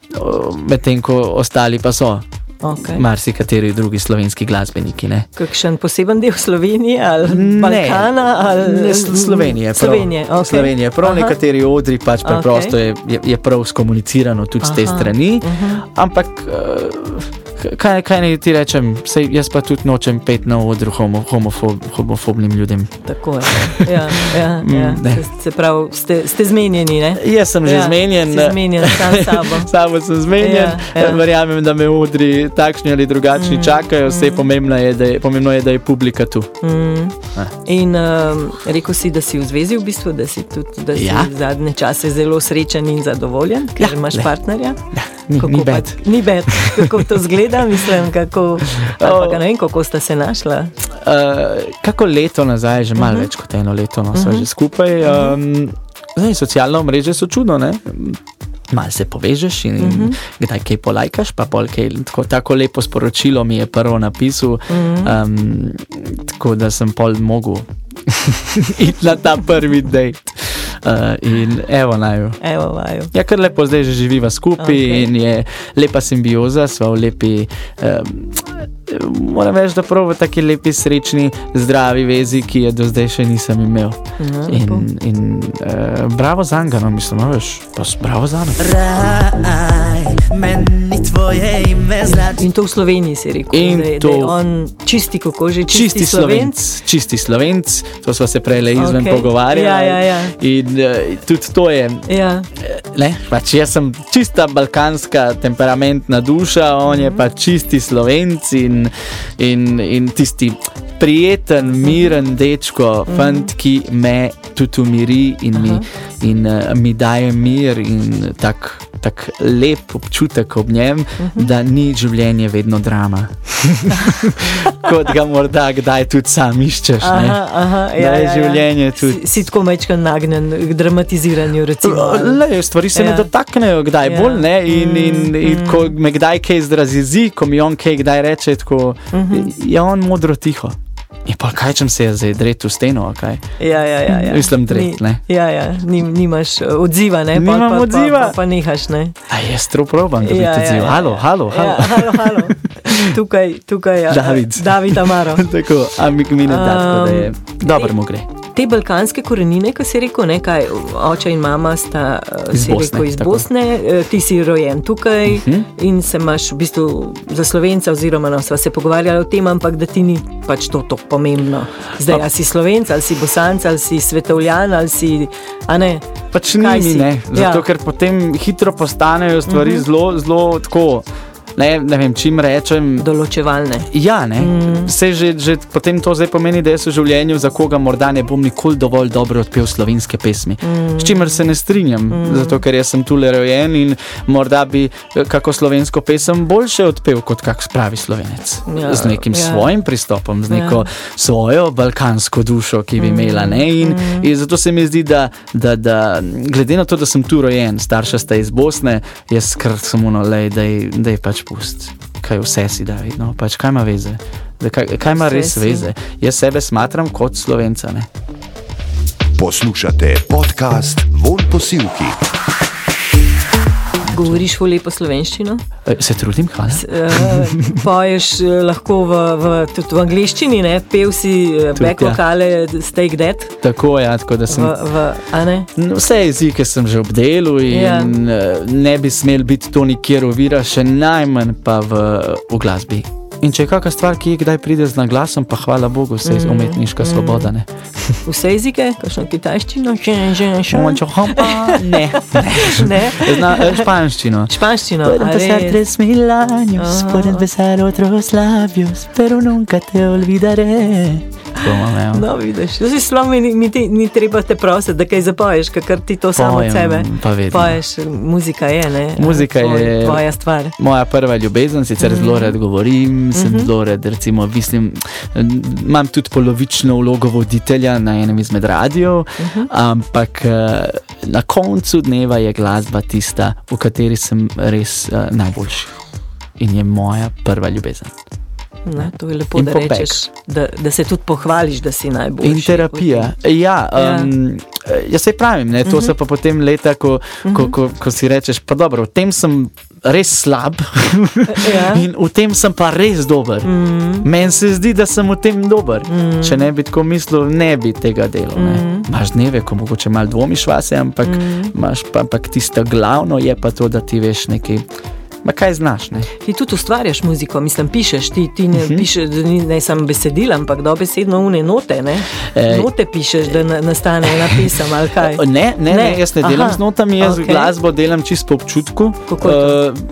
Medtem 0.70 1.02
ko 1.02 1.20
ostali 1.40 1.80
pa 1.80 1.92
so. 1.92 2.20
Okay. 2.64 3.00
marsikateri 3.00 3.74
drugi 3.74 4.00
slovenski 4.00 4.46
glasbeniki. 4.46 5.08
Ne? 5.08 5.24
Kakšen 5.36 5.78
poseben 5.78 6.20
del 6.24 6.34
Slovenije 6.34 7.04
ali 7.06 7.36
Ne. 7.36 7.60
Balkana? 7.62 8.38
Ali... 8.40 8.82
Ne, 8.82 8.94
Sl- 8.94 9.16
Slovenije, 9.26 9.74
prav, 9.74 9.90
Slovenije, 9.90 10.26
okay. 10.30 10.44
Slovenije. 10.44 10.92
Prav 10.92 11.12
Aha. 11.12 11.20
nekateri 11.22 11.64
odri 11.64 11.98
pač 12.00 12.24
preprosto 12.24 12.78
je, 12.78 12.96
je, 13.08 13.20
je 13.24 13.38
prav 13.38 13.64
skomunicirano 13.64 14.46
tudi 14.46 14.66
z 14.66 14.76
te 14.76 14.84
Aha, 14.84 14.96
strani. 14.98 15.42
Ampak 15.96 16.28
eh, 16.48 17.43
kaj, 17.70 18.02
kaj 18.02 18.22
naj 18.22 18.38
ti 18.38 18.54
rečem, 18.54 18.96
Sej, 19.06 19.28
jaz 19.32 19.50
pa 19.50 19.62
tudi 19.62 19.82
nočem 19.86 20.20
pet 20.20 20.46
na 20.46 20.60
odru 20.60 20.92
homo, 20.92 21.24
homofob, 21.30 21.84
homofobnim 21.94 22.52
ljudem. 22.52 22.88
Tako 23.08 23.34
je. 23.34 23.42
Ja, 23.88 24.08
ja, 24.38 24.50
ja. 24.74 24.92
Mm, 24.92 25.04
ne. 25.04 25.16
Se, 25.16 25.42
se 25.42 25.52
pravi, 25.52 25.88
ste, 25.92 26.28
ste 26.28 26.46
zmenjeni, 26.46 27.00
ne? 27.02 27.16
Jaz 27.26 27.50
sem 27.50 27.68
že 27.68 27.74
Ja, 27.74 27.86
zmenjen. 27.86 28.32
zmenjen 28.52 28.84
sam 28.90 29.14
sabo. 29.26 29.56
Samo 29.68 30.02
sem 30.02 30.16
zmenjen, 30.18 30.56
Ja, 30.56 30.78
ja. 30.96 31.12
verjamem, 31.12 31.64
da 31.64 31.74
me 31.74 31.90
odri 31.90 32.50
takšni 32.50 32.92
ali 32.92 33.06
drugačni 33.06 33.58
mm, 33.58 33.64
čakajo, 33.64 34.08
vse 34.10 34.32
mm. 34.32 34.36
pomembno, 34.36 34.78
je, 34.78 34.96
je, 35.00 35.20
pomembno 35.20 35.52
je, 35.52 35.62
da 35.62 35.72
je 35.72 35.80
publika 35.80 36.26
tu. 36.26 36.44
Mm. 36.64 37.10
In 37.68 37.96
um, 37.96 38.52
rekel 38.66 38.94
si, 38.94 39.10
da 39.10 39.22
si 39.22 39.40
v 39.40 39.44
zvezi, 39.44 39.78
v 39.78 39.84
bistvu, 39.84 40.12
da 40.14 40.28
si 40.28 40.44
tudi 40.44 40.84
da 40.84 40.96
si 40.96 41.06
Ja. 41.06 41.26
zadnje 41.30 41.74
čase 41.74 42.10
zelo 42.10 42.40
srečen 42.40 42.88
in 42.88 43.04
zadovoljen, 43.04 43.68
ker 43.68 43.82
Ja, 43.84 43.94
imaš 43.94 44.16
le. 44.16 44.24
partnerja. 44.24 44.74
Ni, 45.28 45.40
Kako 45.40 45.52
ni 45.52 45.64
bed. 45.64 45.92
Ni 46.06 46.22
bed, 46.22 46.44
kako 46.76 47.04
to 47.04 47.18
zgleda, 47.18 47.66
mislim, 47.66 48.12
kako, 48.12 48.60
pa, 49.00 49.28
ne 49.32 49.40
vem, 49.40 49.58
kako 49.58 49.84
sta 49.84 50.00
se 50.00 50.16
našla. 50.16 50.66
Uh, 51.06 51.64
kako 51.82 52.06
leto 52.06 52.46
nazaj, 52.46 52.84
že 52.84 52.96
malo 52.96 53.14
uh 53.14 53.18
-huh. 53.18 53.22
več 53.22 53.36
kot 53.36 53.54
eno 53.54 53.74
leto, 53.74 54.04
no, 54.04 54.10
uh 54.12 54.16
-huh. 54.16 54.40
že 54.40 54.46
skupaj. 54.46 55.04
Um, 55.34 55.70
zdaj, 56.18 56.34
socialna 56.34 56.84
mreža 56.84 57.14
so 57.14 57.28
čudno, 57.28 57.58
ne? 57.58 57.72
Mal 58.72 58.92
se 58.92 59.06
povežeš 59.06 59.66
in 59.66 59.76
uh 59.76 59.82
-huh. 59.82 60.16
kdaj 60.40 60.60
kaj 60.60 60.78
polajkaš, 60.78 61.32
pa 61.32 61.46
pol 61.46 61.68
kaj. 61.68 61.90
Tako, 62.06 62.24
tako 62.24 62.56
lepo 62.56 62.82
sporočilo 62.82 63.44
mi 63.44 63.58
je 63.58 63.66
prvo 63.66 64.00
napisal, 64.00 64.50
uh 64.50 64.60
-huh. 64.60 65.24
um, 65.24 65.72
tako 66.26 66.56
da 66.56 66.72
sem 66.72 66.92
pol 66.92 67.16
mogel 67.20 67.56
iti 68.88 69.06
na 69.06 69.16
ta 69.16 69.38
prvi 69.48 69.82
dejt. 69.82 70.18
Uh, 70.84 71.16
in 71.22 71.62
evo 71.68 71.98
naj. 71.98 72.20
Evo, 72.42 72.68
vaju. 72.76 73.04
Ja, 73.14 73.24
kar 73.24 73.40
lepo 73.40 73.66
zdaj 73.66 73.84
že 73.88 73.94
živiva 73.96 74.30
skupaj 74.30 74.76
okay. 74.76 75.04
in 75.04 75.16
je 75.16 75.36
lepa 75.80 76.02
simbioza, 76.02 76.68
sva 76.68 76.92
v 76.92 77.08
lepi. 77.08 77.34
Um, 77.80 78.32
moram 79.22 79.56
reči, 79.56 79.76
da 79.76 79.84
prav 79.84 80.06
v 80.06 80.16
taki 80.16 80.42
lepi, 80.42 80.74
srečni, 80.74 81.26
zdravi 81.54 82.06
vezi, 82.06 82.42
ki 82.42 82.62
je 82.62 82.72
do 82.72 82.86
zdaj 82.86 83.08
še 83.10 83.26
nisem 83.26 83.62
imel. 83.62 83.90
Lepo. 84.44 84.76
In, 84.76 84.98
in 85.04 85.18
uh, 85.36 86.08
bravo 86.10 86.44
za 86.44 86.64
njega, 86.64 86.80
no, 86.80 86.90
mislim, 86.90 87.20
no, 87.20 87.30
veš, 87.30 87.46
pa 87.72 87.84
s- 87.84 87.98
bravo 87.98 88.28
za 88.28 88.40
njega. 88.40 88.64
Raj, 88.74 90.04
meni 90.36 90.64
tvoje 91.06 91.64
ime 91.66 92.06
znači. 92.06 92.46
In 92.46 92.52
to 92.52 92.64
v 92.64 92.70
Sloveniji 92.70 93.16
si 93.16 93.32
rekel, 93.32 93.50
In 93.54 93.78
da, 93.78 93.84
je, 93.86 94.00
to- 94.00 94.08
da 94.08 94.14
je 94.14 94.26
on 94.26 94.48
čisti, 94.86 95.20
kako 95.20 95.50
že 95.50 95.64
čisti, 95.64 95.84
Čisti 95.84 96.06
slovenc, 96.08 96.82
čisti 96.84 97.18
slovenc, 97.18 97.68
to 98.06 98.14
smo 98.14 98.28
se 98.28 98.40
prej 98.40 98.62
le 98.62 98.72
izven 98.74 99.04
okay. 99.04 99.12
pogovarjali. 99.12 99.68
Ja, 99.68 99.98
ja, 99.98 100.00
ja. 100.02 100.20
In 100.42 100.68
uh, 100.68 100.96
tudi 101.26 101.54
to 101.54 101.70
je, 101.70 101.90
Ja, 102.10 102.42
ne, 102.98 103.16
pač 103.30 103.54
jaz 103.54 103.70
sem 103.70 103.92
čista 104.12 104.48
balkanska 104.48 105.34
temperamentna 105.34 106.22
duša, 106.22 106.76
on 106.78 107.00
je 107.00 107.12
pa 107.12 107.30
čisti 107.30 107.80
slovenc 107.80 108.54
in, 108.54 108.83
in, 109.38 109.80
in 109.80 110.12
tisti 110.14 110.52
prijeten, 111.00 111.74
miren 111.84 112.36
dečko, 112.40 113.04
fant, 113.18 113.56
ki 113.60 113.76
me 113.92 114.32
tudi 114.54 114.82
umiri 114.82 115.36
in, 115.42 115.60
mi, 115.62 115.78
in 116.30 116.46
uh, 116.48 116.72
mi 116.80 116.94
daje 116.94 117.32
mir 117.36 117.80
in 117.80 118.34
tak. 118.40 118.72
Tak 119.04 119.30
lep 119.42 119.96
občutek 119.96 120.58
ob 120.58 120.70
njem, 120.70 121.00
uh 121.00 121.06
-huh. 121.28 121.44
da 121.44 121.64
ni 121.64 121.94
življenje 121.94 122.48
vedno 122.48 122.80
drama. 122.80 123.28
Kot 124.90 125.12
ga 125.14 125.26
morda 125.26 125.72
kdaj 125.72 126.06
tudi 126.06 126.30
sam 126.30 126.62
iščeš. 126.62 127.02
ne. 127.02 127.08
aha, 127.08 127.48
aha, 127.54 127.82
Da 127.88 127.96
ja, 127.96 128.12
je 128.12 128.24
ja, 128.24 128.30
ja. 128.30 128.34
življenje 128.34 128.92
tudi. 128.92 129.14
Si, 129.14 129.28
si 129.30 129.44
tako 129.44 129.64
mečkan 129.64 130.02
nagnjen 130.02 130.50
k 130.62 130.74
dramatiziranju, 130.74 131.66
recimo. 131.66 131.96
Le, 132.40 132.62
stvari 132.64 132.90
se 132.90 133.04
Ja. 133.04 133.06
ja. 133.06 133.12
me 133.12 133.18
dotaknejo, 133.18 133.84
kdaj 133.84 134.08
Ja. 134.08 134.12
ja. 134.12 134.22
bolj 134.22 134.40
ne. 134.42 134.56
In, 134.66 134.98
in, 134.98 135.14
Mm, 135.24 135.36
in 135.38 135.68
ko 135.68 135.90
me 135.92 136.12
kdaj 136.12 136.40
kaj 136.40 136.62
zrazi, 136.62 137.30
ko 137.30 137.46
mi 137.46 137.62
on 137.62 137.76
kaj 137.76 137.96
kdaj 137.98 138.22
reče, 138.22 138.56
tako, 138.56 138.96
Mhm. 139.12 139.18
uh 139.18 139.30
-huh. 139.30 139.54
je 139.66 139.82
on 139.82 140.00
modro 140.02 140.36
tiho. 140.36 140.70
In 141.26 141.36
pa 141.38 141.52
kaj, 141.52 141.74
če 141.74 141.90
se 141.90 142.04
je 142.04 142.14
zdaj 142.14 142.34
dret 142.34 142.64
v 142.64 142.70
steno, 142.70 143.14
kaj? 143.16 143.38
Ja, 143.60 143.80
ja, 143.82 144.00
ja, 144.02 144.18
ja. 144.20 144.34
Mislim, 144.34 144.66
dret, 144.66 144.82
Ni- 144.82 144.96
ne. 145.00 145.14
Ja, 145.28 145.48
ja, 145.50 145.72
nim, 145.84 146.14
nimaš 146.14 146.62
uh, 146.62 146.68
odziva, 146.78 147.24
ne? 147.24 147.40
Nimam 147.40 147.60
pa, 147.60 147.70
pa, 147.70 147.82
odziva. 147.82 148.20
Pa, 148.20 148.28
pa, 148.28 148.34
pa 148.36 148.46
nehaš, 148.46 148.90
ne? 148.90 149.12
A 149.32 149.40
jaz 149.42 149.68
to 149.68 149.86
probam, 149.86 150.26
da 150.26 150.34
bi 150.34 150.40
Ja, 150.40 150.54
te 150.54 150.60
ja, 150.60 150.66
odzival. 150.66 150.86
ja, 150.86 150.92
Halo, 150.92 151.10
ja. 151.10 151.18
halo, 151.18 151.50
halo. 151.50 151.70
Ja, 151.70 151.84
halo, 151.88 152.12
halo. 152.18 152.42
Tukaj, 153.16 153.54
tukaj 153.66 154.02
je 154.02 154.12
David. 154.12 154.54
David 154.64 154.98
Amaro. 154.98 155.36
Tako, 155.54 155.88
a 155.98 156.10
mi 156.10 156.24
ne 156.48 156.48
da, 156.48 156.66
tako 156.66 157.06
da 157.06 157.12
je 157.12 157.30
Um, 157.30 157.36
dobro 157.62 157.94
mu 157.94 158.04
gre. 158.04 158.43
Te 158.54 158.68
balkanske 158.70 159.24
korenine, 159.26 159.72
ki 159.74 159.84
si 159.84 160.00
rekel, 160.00 160.28
ne, 160.30 160.36
kaj, 160.40 160.68
oče 161.10 161.32
in 161.34 161.40
mama 161.42 161.72
sta 161.78 162.20
eh, 162.22 162.52
Iz 162.54 162.68
Bosne, 162.68 162.84
rekel, 162.86 163.06
iz 163.06 163.16
tako. 163.18 163.32
Bosne, 163.32 163.64
eh, 163.76 164.04
ti 164.04 164.20
si 164.20 164.44
rojen 164.44 164.82
tukaj 164.82 165.36
uh 165.36 165.48
Mhm. 165.48 165.54
-huh. 165.54 165.64
in 165.82 166.02
se 166.02 166.18
imaš 166.18 166.52
v 166.52 166.56
bistvu 166.56 167.14
za 167.30 167.44
slovenca, 167.44 167.92
oziroma 167.92 168.30
no, 168.30 168.42
sva 168.42 168.58
se 168.58 168.70
pogovarjali 168.70 169.20
o 169.20 169.24
tem, 169.24 169.48
ampak 169.48 169.76
da 169.76 169.86
ti 169.86 170.04
ni 170.04 170.20
pač 170.48 170.68
to 170.68 170.82
tako 170.82 171.02
pomembno. 171.10 171.66
Zdaj, 172.00 172.22
ali 172.22 172.30
si 172.30 172.44
slovenc, 172.44 172.90
ali 172.90 173.02
si 173.02 173.16
bosanc, 173.16 173.66
ali 173.66 173.80
si 173.80 174.00
svetovljan, 174.00 174.74
ali 174.74 174.90
si. 174.90 175.28
a 175.68 175.78
ne. 175.78 176.00
Pač 176.32 176.54
ni 176.56 176.68
mi, 176.80 176.94
ne. 176.94 177.22
Zato, 177.26 177.42
Ja. 177.42 177.54
ja. 177.56 177.62
ker 177.62 177.78
potem 177.78 178.34
hitro 178.34 178.72
postanejo 178.72 179.42
stvari 179.42 179.72
uh 179.72 179.78
-huh. 179.78 179.86
zelo, 179.86 180.20
zelo 180.20 180.60
tako. 180.60 181.02
Ne, 181.58 181.80
ne 181.80 181.98
vem, 181.98 182.14
čim 182.14 182.40
rečem. 182.40 183.00
Določevalne. 183.04 183.80
Ja, 183.94 184.26
ne. 184.26 184.42
Mm. 184.42 184.88
Se 184.90 185.14
že, 185.14 185.34
že 185.40 185.58
potem 185.74 186.00
to 186.02 186.14
zdaj 186.16 186.28
pomeni, 186.28 186.62
da 186.62 186.74
jaz 186.74 186.88
v 186.88 186.92
življenju 186.92 187.38
za 187.40 187.50
koga 187.50 187.78
morda 187.78 188.12
ne 188.12 188.24
bom 188.24 188.42
nikoli 188.42 188.76
dovolj 188.78 189.10
dobro 189.10 189.40
odpel 189.44 189.68
slovenske 189.68 190.18
pesmi. 190.18 190.58
Mm. 190.62 191.00
S 191.00 191.04
čimer 191.04 191.30
se 191.30 191.44
ne 191.44 191.56
strinjam, 191.56 192.02
mm. 192.10 192.36
zato 192.42 192.60
ker 192.60 192.76
jaz 192.76 192.88
sem 192.94 193.04
tule 193.04 193.32
rojen 193.32 193.76
in 193.76 193.96
morda 194.28 194.66
bi 194.66 194.86
eh, 194.86 195.24
kako 195.28 195.54
slovensko 195.54 196.02
pesem 196.02 196.46
boljše 196.48 196.86
odpel 196.86 197.22
kot 197.22 197.42
kak 197.42 197.64
spravi 197.64 197.98
slovenec. 197.98 198.56
Ja, 198.80 198.94
z 198.96 199.06
nekim 199.06 199.34
ja. 199.34 199.52
svojim 199.52 199.82
pristopom, 199.84 200.44
z 200.44 200.50
neko 200.50 200.84
Ja. 200.84 200.90
svojo 201.16 201.72
balkansko 201.72 202.44
dušo, 202.44 202.84
ki 202.84 203.00
bi 203.02 203.08
imela. 203.08 203.46
Ne? 203.46 203.70
In, 203.70 203.94
Mm. 203.94 204.26
in 204.26 204.36
zato 204.36 204.58
se 204.58 204.72
mi 204.72 204.88
zdi, 204.88 205.04
da, 205.04 205.30
da, 205.54 205.76
da 205.76 206.20
glede 206.50 206.78
na 206.78 206.86
to, 206.86 206.98
da 206.98 207.06
sem 207.06 207.24
tu 207.24 207.42
rojen, 207.42 207.80
starša 207.80 208.20
sta 208.20 208.36
iz 208.36 208.50
Bosne, 208.50 209.02
jaz 209.30 209.56
kar 209.56 209.78
samo 209.80 210.10
no, 210.12 210.22
lej, 210.22 210.50
da 210.50 211.10
je 211.10 211.18
pač 211.18 211.43
pust. 211.46 211.90
Kaj 212.22 212.40
vse 212.40 212.68
si 212.70 212.86
da 212.86 212.96
vidno, 213.04 213.34
pač 213.38 213.56
kaj 213.60 213.74
ima 213.76 213.84
veze. 213.84 214.16
Da, 214.60 214.70
kaj, 214.70 214.98
kaj 214.98 215.18
ima 215.18 215.30
res 215.30 215.58
veze? 215.58 215.94
Jaz 216.22 216.40
sebe 216.40 216.62
smatram 216.62 217.10
kot 217.10 217.36
slovenca. 217.36 217.92
Ne? 217.92 218.06
Poslušate 219.40 220.16
podcast 220.30 221.04
Von 221.12 221.44
Posilki. 221.52 222.12
Govoriš 224.14 224.60
v 224.60 224.68
lepo 224.68 224.92
slovenščino, 224.92 225.58
E, 225.86 225.96
Se 226.00 226.14
trudim, 226.14 226.48
hvala. 226.48 226.70
uh, 226.70 227.54
poješ 227.84 228.28
uh, 228.40 228.52
lahko 228.64 229.02
v, 229.04 229.14
v, 229.36 229.46
tudi 229.74 229.96
v 229.96 230.00
angliščini, 230.00 230.62
ne? 230.62 230.76
pev 230.82 231.12
si 231.12 231.34
Tudi, 231.50 231.82
back 231.82 232.02
ja. 232.02 232.10
vokale, 232.10 232.48
steak 232.82 233.16
dead. 233.16 233.42
Tako 233.62 233.98
je, 234.00 234.06
ja, 234.06 234.18
tako 234.18 234.38
da 234.38 234.46
V, 234.46 234.48
sem. 234.48 234.64
v, 234.64 235.08
ne? 235.46 235.58
No, 235.78 235.96
Vse 235.98 236.20
jezike 236.22 236.66
sem 236.66 236.88
že 236.88 237.00
obdelal 237.00 237.60
in 237.60 237.82
Ja. 237.82 237.98
ne 238.66 238.98
bi 238.98 239.10
smel 239.10 239.44
biti 239.44 239.72
to 239.72 239.84
nikjer 239.84 240.26
ovira, 240.26 240.64
še 240.64 240.84
najmanj 240.84 241.58
pa 241.64 241.80
v, 241.80 242.00
v 242.48 242.58
glasbi. 242.58 243.02
In 243.44 243.52
če 243.52 243.66
je 243.66 243.68
kakšna 243.68 243.92
stvar, 243.92 244.16
ki 244.16 244.38
kdaj 244.40 244.58
pride 244.64 244.86
z 244.88 244.96
naglasom, 244.96 245.44
pa 245.44 245.58
hvala 245.60 245.90
Bogu, 245.92 246.16
vse 246.16 246.38
je 246.38 246.48
umetniška 246.48 247.04
svoboda. 247.04 247.52
Ne, 247.52 247.66
Vse 248.24 248.54
jezike, 248.54 248.86
kakšno 249.02 249.26
kitajščino, 249.28 249.96
še 250.00 250.16
že 250.32 250.48
še 250.64 250.80
Mogoče 250.80 251.08
hompa, 251.12 251.48
ne. 251.94 252.06
ne. 252.88 253.02
Zna, 253.36 253.52
eh, 253.60 253.76
španščino. 253.82 254.46
Španščino, 254.48 255.10
Pueden 255.12 255.28
a 255.28 255.36
pasar 255.36 255.60
res? 255.60 255.72
tres 255.72 255.98
mil 256.00 256.24
años, 256.32 257.04
Ah. 257.04 257.12
pueden 257.12 257.36
besar 257.36 257.84
otros 257.84 258.32
labios, 258.32 259.08
pero 259.16 259.42
nunca 259.44 259.80
te 259.84 260.08
olvidaré. 260.08 261.20
Ja. 261.70 262.14
No, 262.14 262.36
vidiš, 262.36 262.78
to 262.78 262.90
si 262.90 263.16
mi, 263.30 263.42
ni- 263.42 263.72
ti, 263.72 263.88
ni 263.88 264.08
treba 264.08 264.42
te 264.42 264.56
prositi, 264.56 264.94
da 264.94 265.06
kaj 265.06 265.22
zapoješ, 265.22 265.70
ker 265.70 266.00
ti 266.02 266.16
to 266.16 266.34
samo 266.34 266.50
od 266.50 266.56
Pojem, 266.56 266.72
sebe. 266.72 267.04
pa. 267.52 267.60
Poješ, 267.60 267.86
muzika 268.08 268.68
je, 268.68 268.90
ne? 268.90 269.16
Muzika 269.20 269.60
Tvoj, 269.60 269.82
je- 269.82 270.06
Tvoja 270.06 270.32
stvar. 270.32 270.70
Moja 270.80 271.06
prva 271.06 271.38
ljubezen, 271.38 271.86
sicer 271.86 272.12
mm. 272.12 272.16
zelo 272.16 272.40
rad 272.40 272.58
govorim, 272.58 273.34
sem 273.34 273.60
zelo 273.66 273.84
rad, 273.84 274.06
recimo, 274.06 274.48
mislim, 274.48 274.94
imam 275.88 276.08
tudi 276.08 276.30
polovično 276.30 276.98
vlogo 276.98 277.30
voditelja 277.30 278.00
na 278.00 278.20
enem 278.20 278.40
izmed 278.40 278.64
radijev, 278.64 279.24
ampak 279.70 280.46
eh, 280.46 280.86
na 281.24 281.42
koncu 281.42 282.02
dneva 282.02 282.38
je 282.38 282.54
glasba 282.54 283.02
tista, 283.02 283.54
v 283.72 283.78
kateri 283.78 284.16
sem 284.16 284.48
res 284.58 285.10
uh, 285.12 285.28
najboljši. 285.32 285.88
In 286.60 286.76
je 286.76 286.84
moja 286.84 287.30
prva 287.44 287.70
ljubezen. 287.70 288.08
Ne, 288.86 289.12
to 289.18 289.30
je 289.30 289.38
lepo, 289.38 289.60
In 289.60 289.66
da 289.66 289.72
popek. 289.72 289.92
rečeš, 289.92 290.10
da, 290.48 290.68
da 290.80 290.92
se 290.92 291.04
tudi 291.04 291.24
pohvališ, 291.26 291.80
da 291.80 291.92
si 291.92 292.10
najboljši. 292.10 292.52
In 292.52 292.62
terapija. 292.62 293.32
Ja, 293.46 293.90
um, 294.24 294.58
jaz 295.10 295.22
se 295.22 295.34
pravim, 295.34 295.70
ne, 295.70 295.84
to 295.84 296.02
so 296.02 296.14
pa 296.14 296.26
potem 296.26 296.62
leta, 296.62 296.94
ko, 296.94 297.20
ko, 297.54 297.70
ko, 297.72 297.90
ko 298.00 298.12
si 298.12 298.28
rečeš, 298.28 298.60
pa 298.60 298.76
dobro, 298.76 299.04
v 299.04 299.08
tem 299.08 299.32
sem 299.32 299.70
res 300.04 300.28
slab 300.42 300.76
Ja. 301.74 301.94
in 302.04 302.12
v 302.12 302.28
tem 302.30 302.52
sem 302.54 302.74
pa 302.74 302.90
res 302.92 303.24
dober. 303.26 303.64
Meni 304.24 304.52
se 304.52 304.74
zdi, 304.76 304.92
da 304.94 305.06
sem 305.06 305.24
v 305.24 305.38
tem 305.40 305.62
dober. 305.64 306.04
Če 306.44 306.58
ne 306.58 306.72
bi 306.72 306.84
tako 306.84 307.04
mislil, 307.04 307.48
ne 307.48 307.78
bi 307.78 307.94
tega 307.94 308.28
delal. 308.28 308.60
ne. 308.60 308.76
Imaš 309.08 309.32
dneve, 309.32 309.62
ko 309.62 309.76
mogoče 309.76 310.10
malo 310.10 310.28
dvomiš 310.28 310.68
vase, 310.68 310.96
ampak, 310.96 311.28
imaš 311.76 312.04
pa, 312.12 312.20
ampak 312.20 312.48
tisto 312.52 312.84
glavno 312.84 313.40
je 313.40 313.56
pa 313.56 313.72
to, 313.72 313.88
da 313.88 314.02
ti 314.02 314.20
veš 314.20 314.48
nekaj. 314.48 314.80
Ma 315.44 315.52
kaj 315.52 315.74
znaš? 315.74 316.12
Ne? 316.12 316.22
Ti 316.46 316.54
tudi 316.54 316.76
ustvarjaš 316.76 317.24
muziko, 317.24 317.60
mislim, 317.60 317.88
pišeš, 317.88 318.30
ti, 318.30 318.50
ti 318.56 318.68
ne 318.68 318.78
Mhm. 318.78 318.84
uh 318.84 318.90
-huh. 318.90 318.98
pišeš, 318.98 319.30
ni 319.44 319.62
ne 319.62 319.82
samo 319.82 320.06
besedila, 320.06 320.56
ampak 320.56 320.82
dobesedno 320.82 321.40
une 321.40 321.64
note, 321.64 322.02
ne? 322.02 322.18
Ej. 322.56 322.78
Note 322.78 323.06
pišeš, 323.06 323.48
da 323.48 323.64
na, 323.64 323.82
nastane 323.82 324.28
ena 324.36 324.48
pesem 324.58 324.94
ali 324.94 325.10
kaj. 325.10 325.38
Ne, 325.38 325.46
ne, 325.46 325.74
ne, 325.80 325.94
Ne. 325.94 326.20
jaz 326.20 326.36
ne 326.36 326.42
delam 326.42 326.68
Aha. 326.68 326.76
z 326.76 326.80
notami, 326.80 327.18
jaz 327.18 327.38
okay. 327.38 327.52
Glasbo 327.52 327.92
delam 327.92 328.22
čisto 328.22 328.48
po 328.48 328.54
občutku. 328.54 329.14
Kako 329.30 329.50
to? 329.50 329.92
Mhm. 329.94 330.04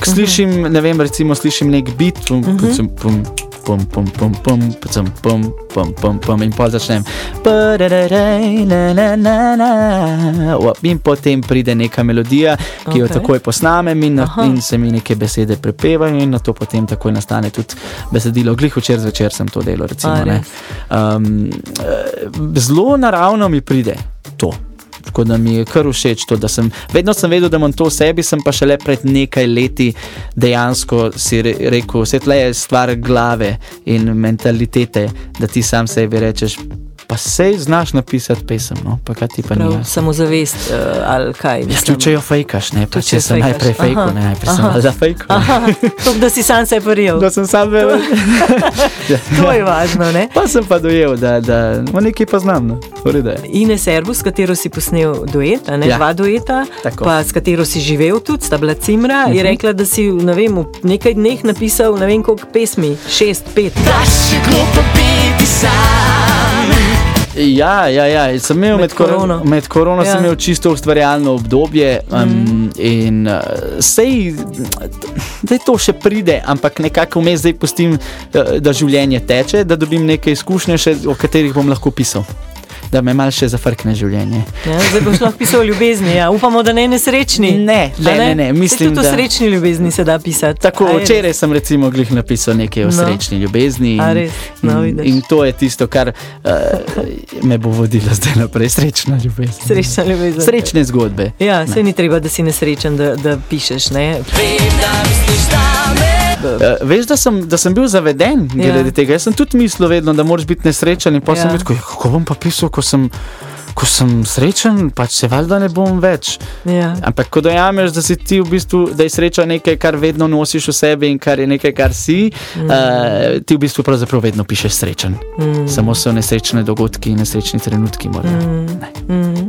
Uh, 0.00 0.04
slišim, 0.04 0.62
ne 0.62 0.80
vem, 0.80 1.00
recimo 1.00 1.34
slišim 1.34 1.70
nek 1.70 1.90
bit, 1.96 2.18
pum, 2.28 2.42
pum, 2.42 2.58
pum, 2.76 2.88
pum, 3.02 3.24
pum, 3.70 4.06
pum, 4.10 4.32
pum, 4.42 4.72
pum, 4.82 5.06
pum, 5.22 5.52
pum, 5.72 5.94
pum, 5.94 6.18
pum, 6.18 6.42
in 6.42 6.52
pol 6.52 6.70
začnem. 6.70 7.04
In 10.82 10.98
potem 10.98 11.42
pride 11.42 11.74
neka 11.74 12.02
melodija, 12.02 12.56
ki 12.88 12.98
jo 12.98 13.06
Okej. 13.06 13.14
takoj 13.20 13.38
posnamem 13.44 14.02
in, 14.02 14.18
Aha. 14.20 14.44
in 14.44 14.60
se 14.62 14.78
mi 14.78 14.90
neke 14.90 15.14
besede 15.14 15.56
prepevajo, 15.56 16.18
in 16.18 16.30
na 16.30 16.38
to 16.38 16.52
potem 16.52 16.86
takoj 16.86 17.12
nastane 17.12 17.50
tudi 17.50 17.78
besedilo. 18.12 18.54
Glih 18.54 18.76
včeraj 18.76 19.04
zvečer 19.04 19.32
sem 19.32 19.48
to 19.48 19.62
delal. 19.62 19.86
Recimo, 19.86 20.14
A, 20.88 21.14
um, 21.16 21.50
zelo 22.56 22.96
naravno 22.96 23.48
mi 23.48 23.60
pride 23.60 23.94
to. 24.36 24.69
Tako 25.10 25.24
da 25.24 25.36
mi 25.36 25.54
je 25.54 25.64
kar 25.66 25.88
všeč 25.90 26.24
to, 26.30 26.36
da 26.38 26.48
sem 26.48 26.70
vedno 26.92 27.14
sem 27.14 27.30
vedel, 27.30 27.48
da 27.50 27.58
imam 27.58 27.72
to 27.74 27.88
v 27.88 27.94
sebi, 27.94 28.22
sem 28.22 28.38
pa 28.44 28.52
šele 28.54 28.76
pred 28.78 29.02
nekaj 29.04 29.46
leti 29.50 29.88
dejansko 30.38 31.10
si 31.18 31.40
re, 31.42 31.56
rekel, 31.74 32.04
vse 32.04 32.20
tle 32.22 32.36
je 32.38 32.52
stvar 32.54 32.94
glave 32.94 33.56
in 33.90 34.12
mentalitete, 34.14 35.08
da 35.40 35.50
ti 35.50 35.62
sam 35.66 35.90
sebi 35.90 36.22
rečeš, 36.22 36.60
pa 37.10 37.16
sej 37.16 37.58
znaš 37.58 37.92
napisati 37.92 38.46
pesem, 38.46 38.76
no, 38.84 38.98
pa 39.04 39.14
kaj 39.14 39.28
ti 39.28 39.42
pa 39.42 39.54
Prav, 39.54 39.70
ni. 39.78 39.84
samozavest 39.84 40.56
uh, 40.70 40.76
ali 41.06 41.32
kaj. 41.34 41.60
Ja, 41.60 41.80
tudi 41.86 42.00
če 42.04 42.12
jo 42.12 42.20
fejkaš, 42.22 42.72
ne, 42.72 42.86
pa 42.86 43.00
če 43.02 43.16
če 43.16 43.20
sem 43.20 43.40
najprej 43.42 43.74
fejkal, 43.74 44.04
Aha. 44.04 44.12
ne, 44.14 44.26
najprej 44.28 44.52
sem 44.54 44.62
malo 44.64 44.80
zafejkal. 44.80 45.26
Aha, 45.36 45.56
to, 46.04 46.14
da 46.22 46.30
si 46.30 46.42
sam 46.46 46.66
se 46.66 46.78
prijel. 46.80 47.18
Da 47.18 47.30
sem 47.34 47.46
sam 47.50 47.70
vedel. 47.74 47.98
To 49.40 49.50
je 49.52 49.64
važno, 49.64 50.06
ne? 50.12 50.28
Pa 50.34 50.44
sem 50.48 50.64
pa 50.64 50.78
dojel, 50.78 51.16
da, 51.18 51.40
da 51.42 51.80
no, 51.82 52.00
nekaj 52.00 52.26
pa 52.30 52.38
znam. 52.38 52.66
No. 52.66 52.78
redu 53.04 53.34
je. 53.34 53.78
Servus, 53.78 54.18
s 54.18 54.22
katero 54.22 54.54
si 54.54 54.70
posnel 54.70 55.24
duet, 55.32 55.68
a 55.68 55.76
ne 55.76 55.88
Ja. 55.90 55.96
dva 55.96 56.12
dueta, 56.12 56.62
Tako. 56.82 57.04
pa 57.04 57.24
s 57.24 57.32
katero 57.32 57.64
si 57.64 57.80
živel 57.80 58.20
tudi, 58.20 58.46
sta 58.46 58.58
bila 58.58 58.74
Cimra, 58.74 59.24
uh 59.26 59.32
-huh. 59.32 59.36
je 59.36 59.42
rekla, 59.42 59.72
da 59.72 59.86
si 59.86 60.06
ne 60.12 60.34
vem, 60.34 60.54
v 60.54 60.66
nekaj 60.82 61.14
dneh 61.14 61.44
napisal 61.44 61.98
ne 61.98 62.06
vem 62.06 62.22
koliko 62.22 62.46
pesmi, 62.52 62.96
šest, 63.08 63.44
pet. 63.54 63.72
Ja, 67.36 67.86
ja, 67.88 68.06
ja. 68.06 68.38
Sem 68.38 68.56
imel 68.56 68.70
Med 68.70 68.80
med, 68.80 68.94
korono, 68.94 69.18
korono. 69.18 69.44
med 69.44 69.68
korono 69.68 70.02
Ja. 70.02 70.12
sem 70.12 70.24
imel 70.24 70.36
čisto 70.36 70.72
ustvarjalno 70.72 71.34
obdobje 71.34 72.00
um, 72.10 72.18
mm. 72.18 72.70
in 72.76 73.26
uh, 73.28 73.40
sej, 73.80 74.34
da 75.42 75.58
to 75.58 75.78
še 75.78 75.92
pride, 75.92 76.40
ampak 76.46 76.78
nekako 76.78 77.20
vmes 77.20 77.40
zdaj 77.40 77.54
pustim, 77.62 77.94
uh, 77.94 78.56
da 78.58 78.72
življenje 78.72 79.20
teče, 79.26 79.64
da 79.64 79.76
dobim 79.76 80.06
nekaj 80.06 80.32
izkušnje, 80.32 80.78
še, 80.78 80.96
o 81.06 81.14
katerih 81.14 81.54
bom 81.54 81.68
lahko 81.70 81.90
pisal. 81.90 82.26
Da 82.90 83.00
me 83.00 83.14
mal 83.14 83.30
še 83.30 83.46
zafrkne 83.48 83.94
življenje. 83.94 84.40
Ja, 84.66 84.78
zdaj 84.82 85.00
boš 85.00 85.20
lahko 85.20 85.38
pisal 85.38 85.60
o 85.60 85.64
ljubezni, 85.64 86.10
ja. 86.10 86.30
upamo, 86.30 86.62
da 86.62 86.72
ne 86.72 86.88
nesrečni. 86.88 87.52
Ne, 87.60 87.92
A 87.96 88.02
ne, 88.02 88.14
ne, 88.18 88.34
ne, 88.34 88.46
mislim, 88.52 88.88
tudi 88.88 88.98
o 88.98 89.02
da- 89.02 89.12
srečni 89.12 89.46
ljubezni 89.46 89.90
se 89.90 90.04
da 90.04 90.18
pisati. 90.18 90.60
Tako, 90.60 90.84
A 90.86 90.96
včeraj 90.98 91.32
sem 91.32 91.52
recimo 91.52 91.90
glih 91.90 92.12
napisal 92.12 92.56
nekaj 92.56 92.84
o 92.84 92.86
No. 92.86 92.92
srečni 92.94 93.38
ljubezni. 93.38 93.92
In, 93.92 94.00
A 94.00 94.12
res? 94.12 94.32
No, 94.62 94.84
in, 94.84 95.00
in 95.04 95.22
to 95.22 95.44
je 95.44 95.52
tisto, 95.54 95.86
kar 95.86 96.08
uh, 96.08 96.50
me 97.42 97.58
bo 97.58 97.70
vodilo 97.70 98.10
zdaj 98.12 98.34
naprej. 98.36 98.68
Srečna 98.70 99.18
ljubezen. 99.24 99.62
Srečna 99.66 100.04
ljubezen. 100.04 100.42
Srečne 100.42 100.84
zgodbe. 100.84 101.30
Ja, 101.38 101.66
se 101.66 101.82
ni 101.82 101.92
treba, 101.92 102.18
da 102.18 102.28
si 102.28 102.42
nesrečen, 102.42 102.96
da, 102.96 103.14
da 103.16 103.38
pišeš. 103.40 103.90
Ne? 103.90 104.18
Uh, 106.40 106.88
veš, 106.88 107.06
da 107.06 107.16
sem, 107.16 107.42
da 107.48 107.58
sem 107.60 107.74
bil 107.74 107.88
zaveden 107.88 108.48
glede 108.48 108.80
Ja. 108.80 108.86
ja. 108.86 108.96
tega. 108.96 109.12
Jaz 109.18 109.28
sem 109.28 109.36
tudi 109.36 109.58
mislil, 109.60 109.88
vedno, 109.88 110.14
da 110.16 110.24
moraš 110.24 110.46
biti 110.46 110.68
nesrečen. 110.68 111.14
In 111.14 111.24
pa 111.24 111.36
ja. 111.36 111.42
sem 111.42 111.50
bil 111.50 111.60
tako, 111.62 111.72
"Ja, 111.72 111.80
kako 111.80 112.10
bom 112.16 112.24
pa 112.24 112.34
pisal, 112.34 112.68
ko 112.68 112.82
sem, 112.82 113.10
ko 113.74 113.86
sem 113.86 114.24
srečen, 114.26 114.90
pač 114.90 115.14
se 115.20 115.28
valjda 115.28 115.58
ne 115.58 115.68
bom 115.68 116.00
več. 116.00 116.38
Ja. 116.68 116.92
Ampak 117.06 117.30
ko 117.30 117.40
dojameš, 117.40 117.92
da 117.96 118.02
si 118.02 118.16
ti 118.16 118.40
v 118.40 118.48
bistvu, 118.50 118.90
da 118.96 119.06
je 119.06 119.10
sreča 119.10 119.46
nekaj, 119.48 119.76
kar 119.80 119.96
vedno 119.96 120.28
nosiš 120.28 120.68
v 120.68 120.76
sebi 120.76 121.10
in 121.10 121.18
kar 121.18 121.40
je 121.40 121.46
nekaj, 121.46 121.72
kar 121.76 121.94
si, 121.94 122.30
mm. 122.30 122.66
uh, 122.66 123.40
ti 123.40 123.56
v 123.56 123.62
bistvu 123.64 123.84
pravzaprav 123.86 124.22
vedno 124.22 124.44
pišeš 124.44 124.72
srečen. 124.72 125.16
Mm. 125.38 125.66
Samo 125.68 125.94
so 125.94 126.12
nesrečne 126.12 126.62
dogodki 126.62 127.10
in 127.14 127.18
nesrečni 127.24 127.60
trenutki. 127.60 128.08
Mm. 128.08 129.48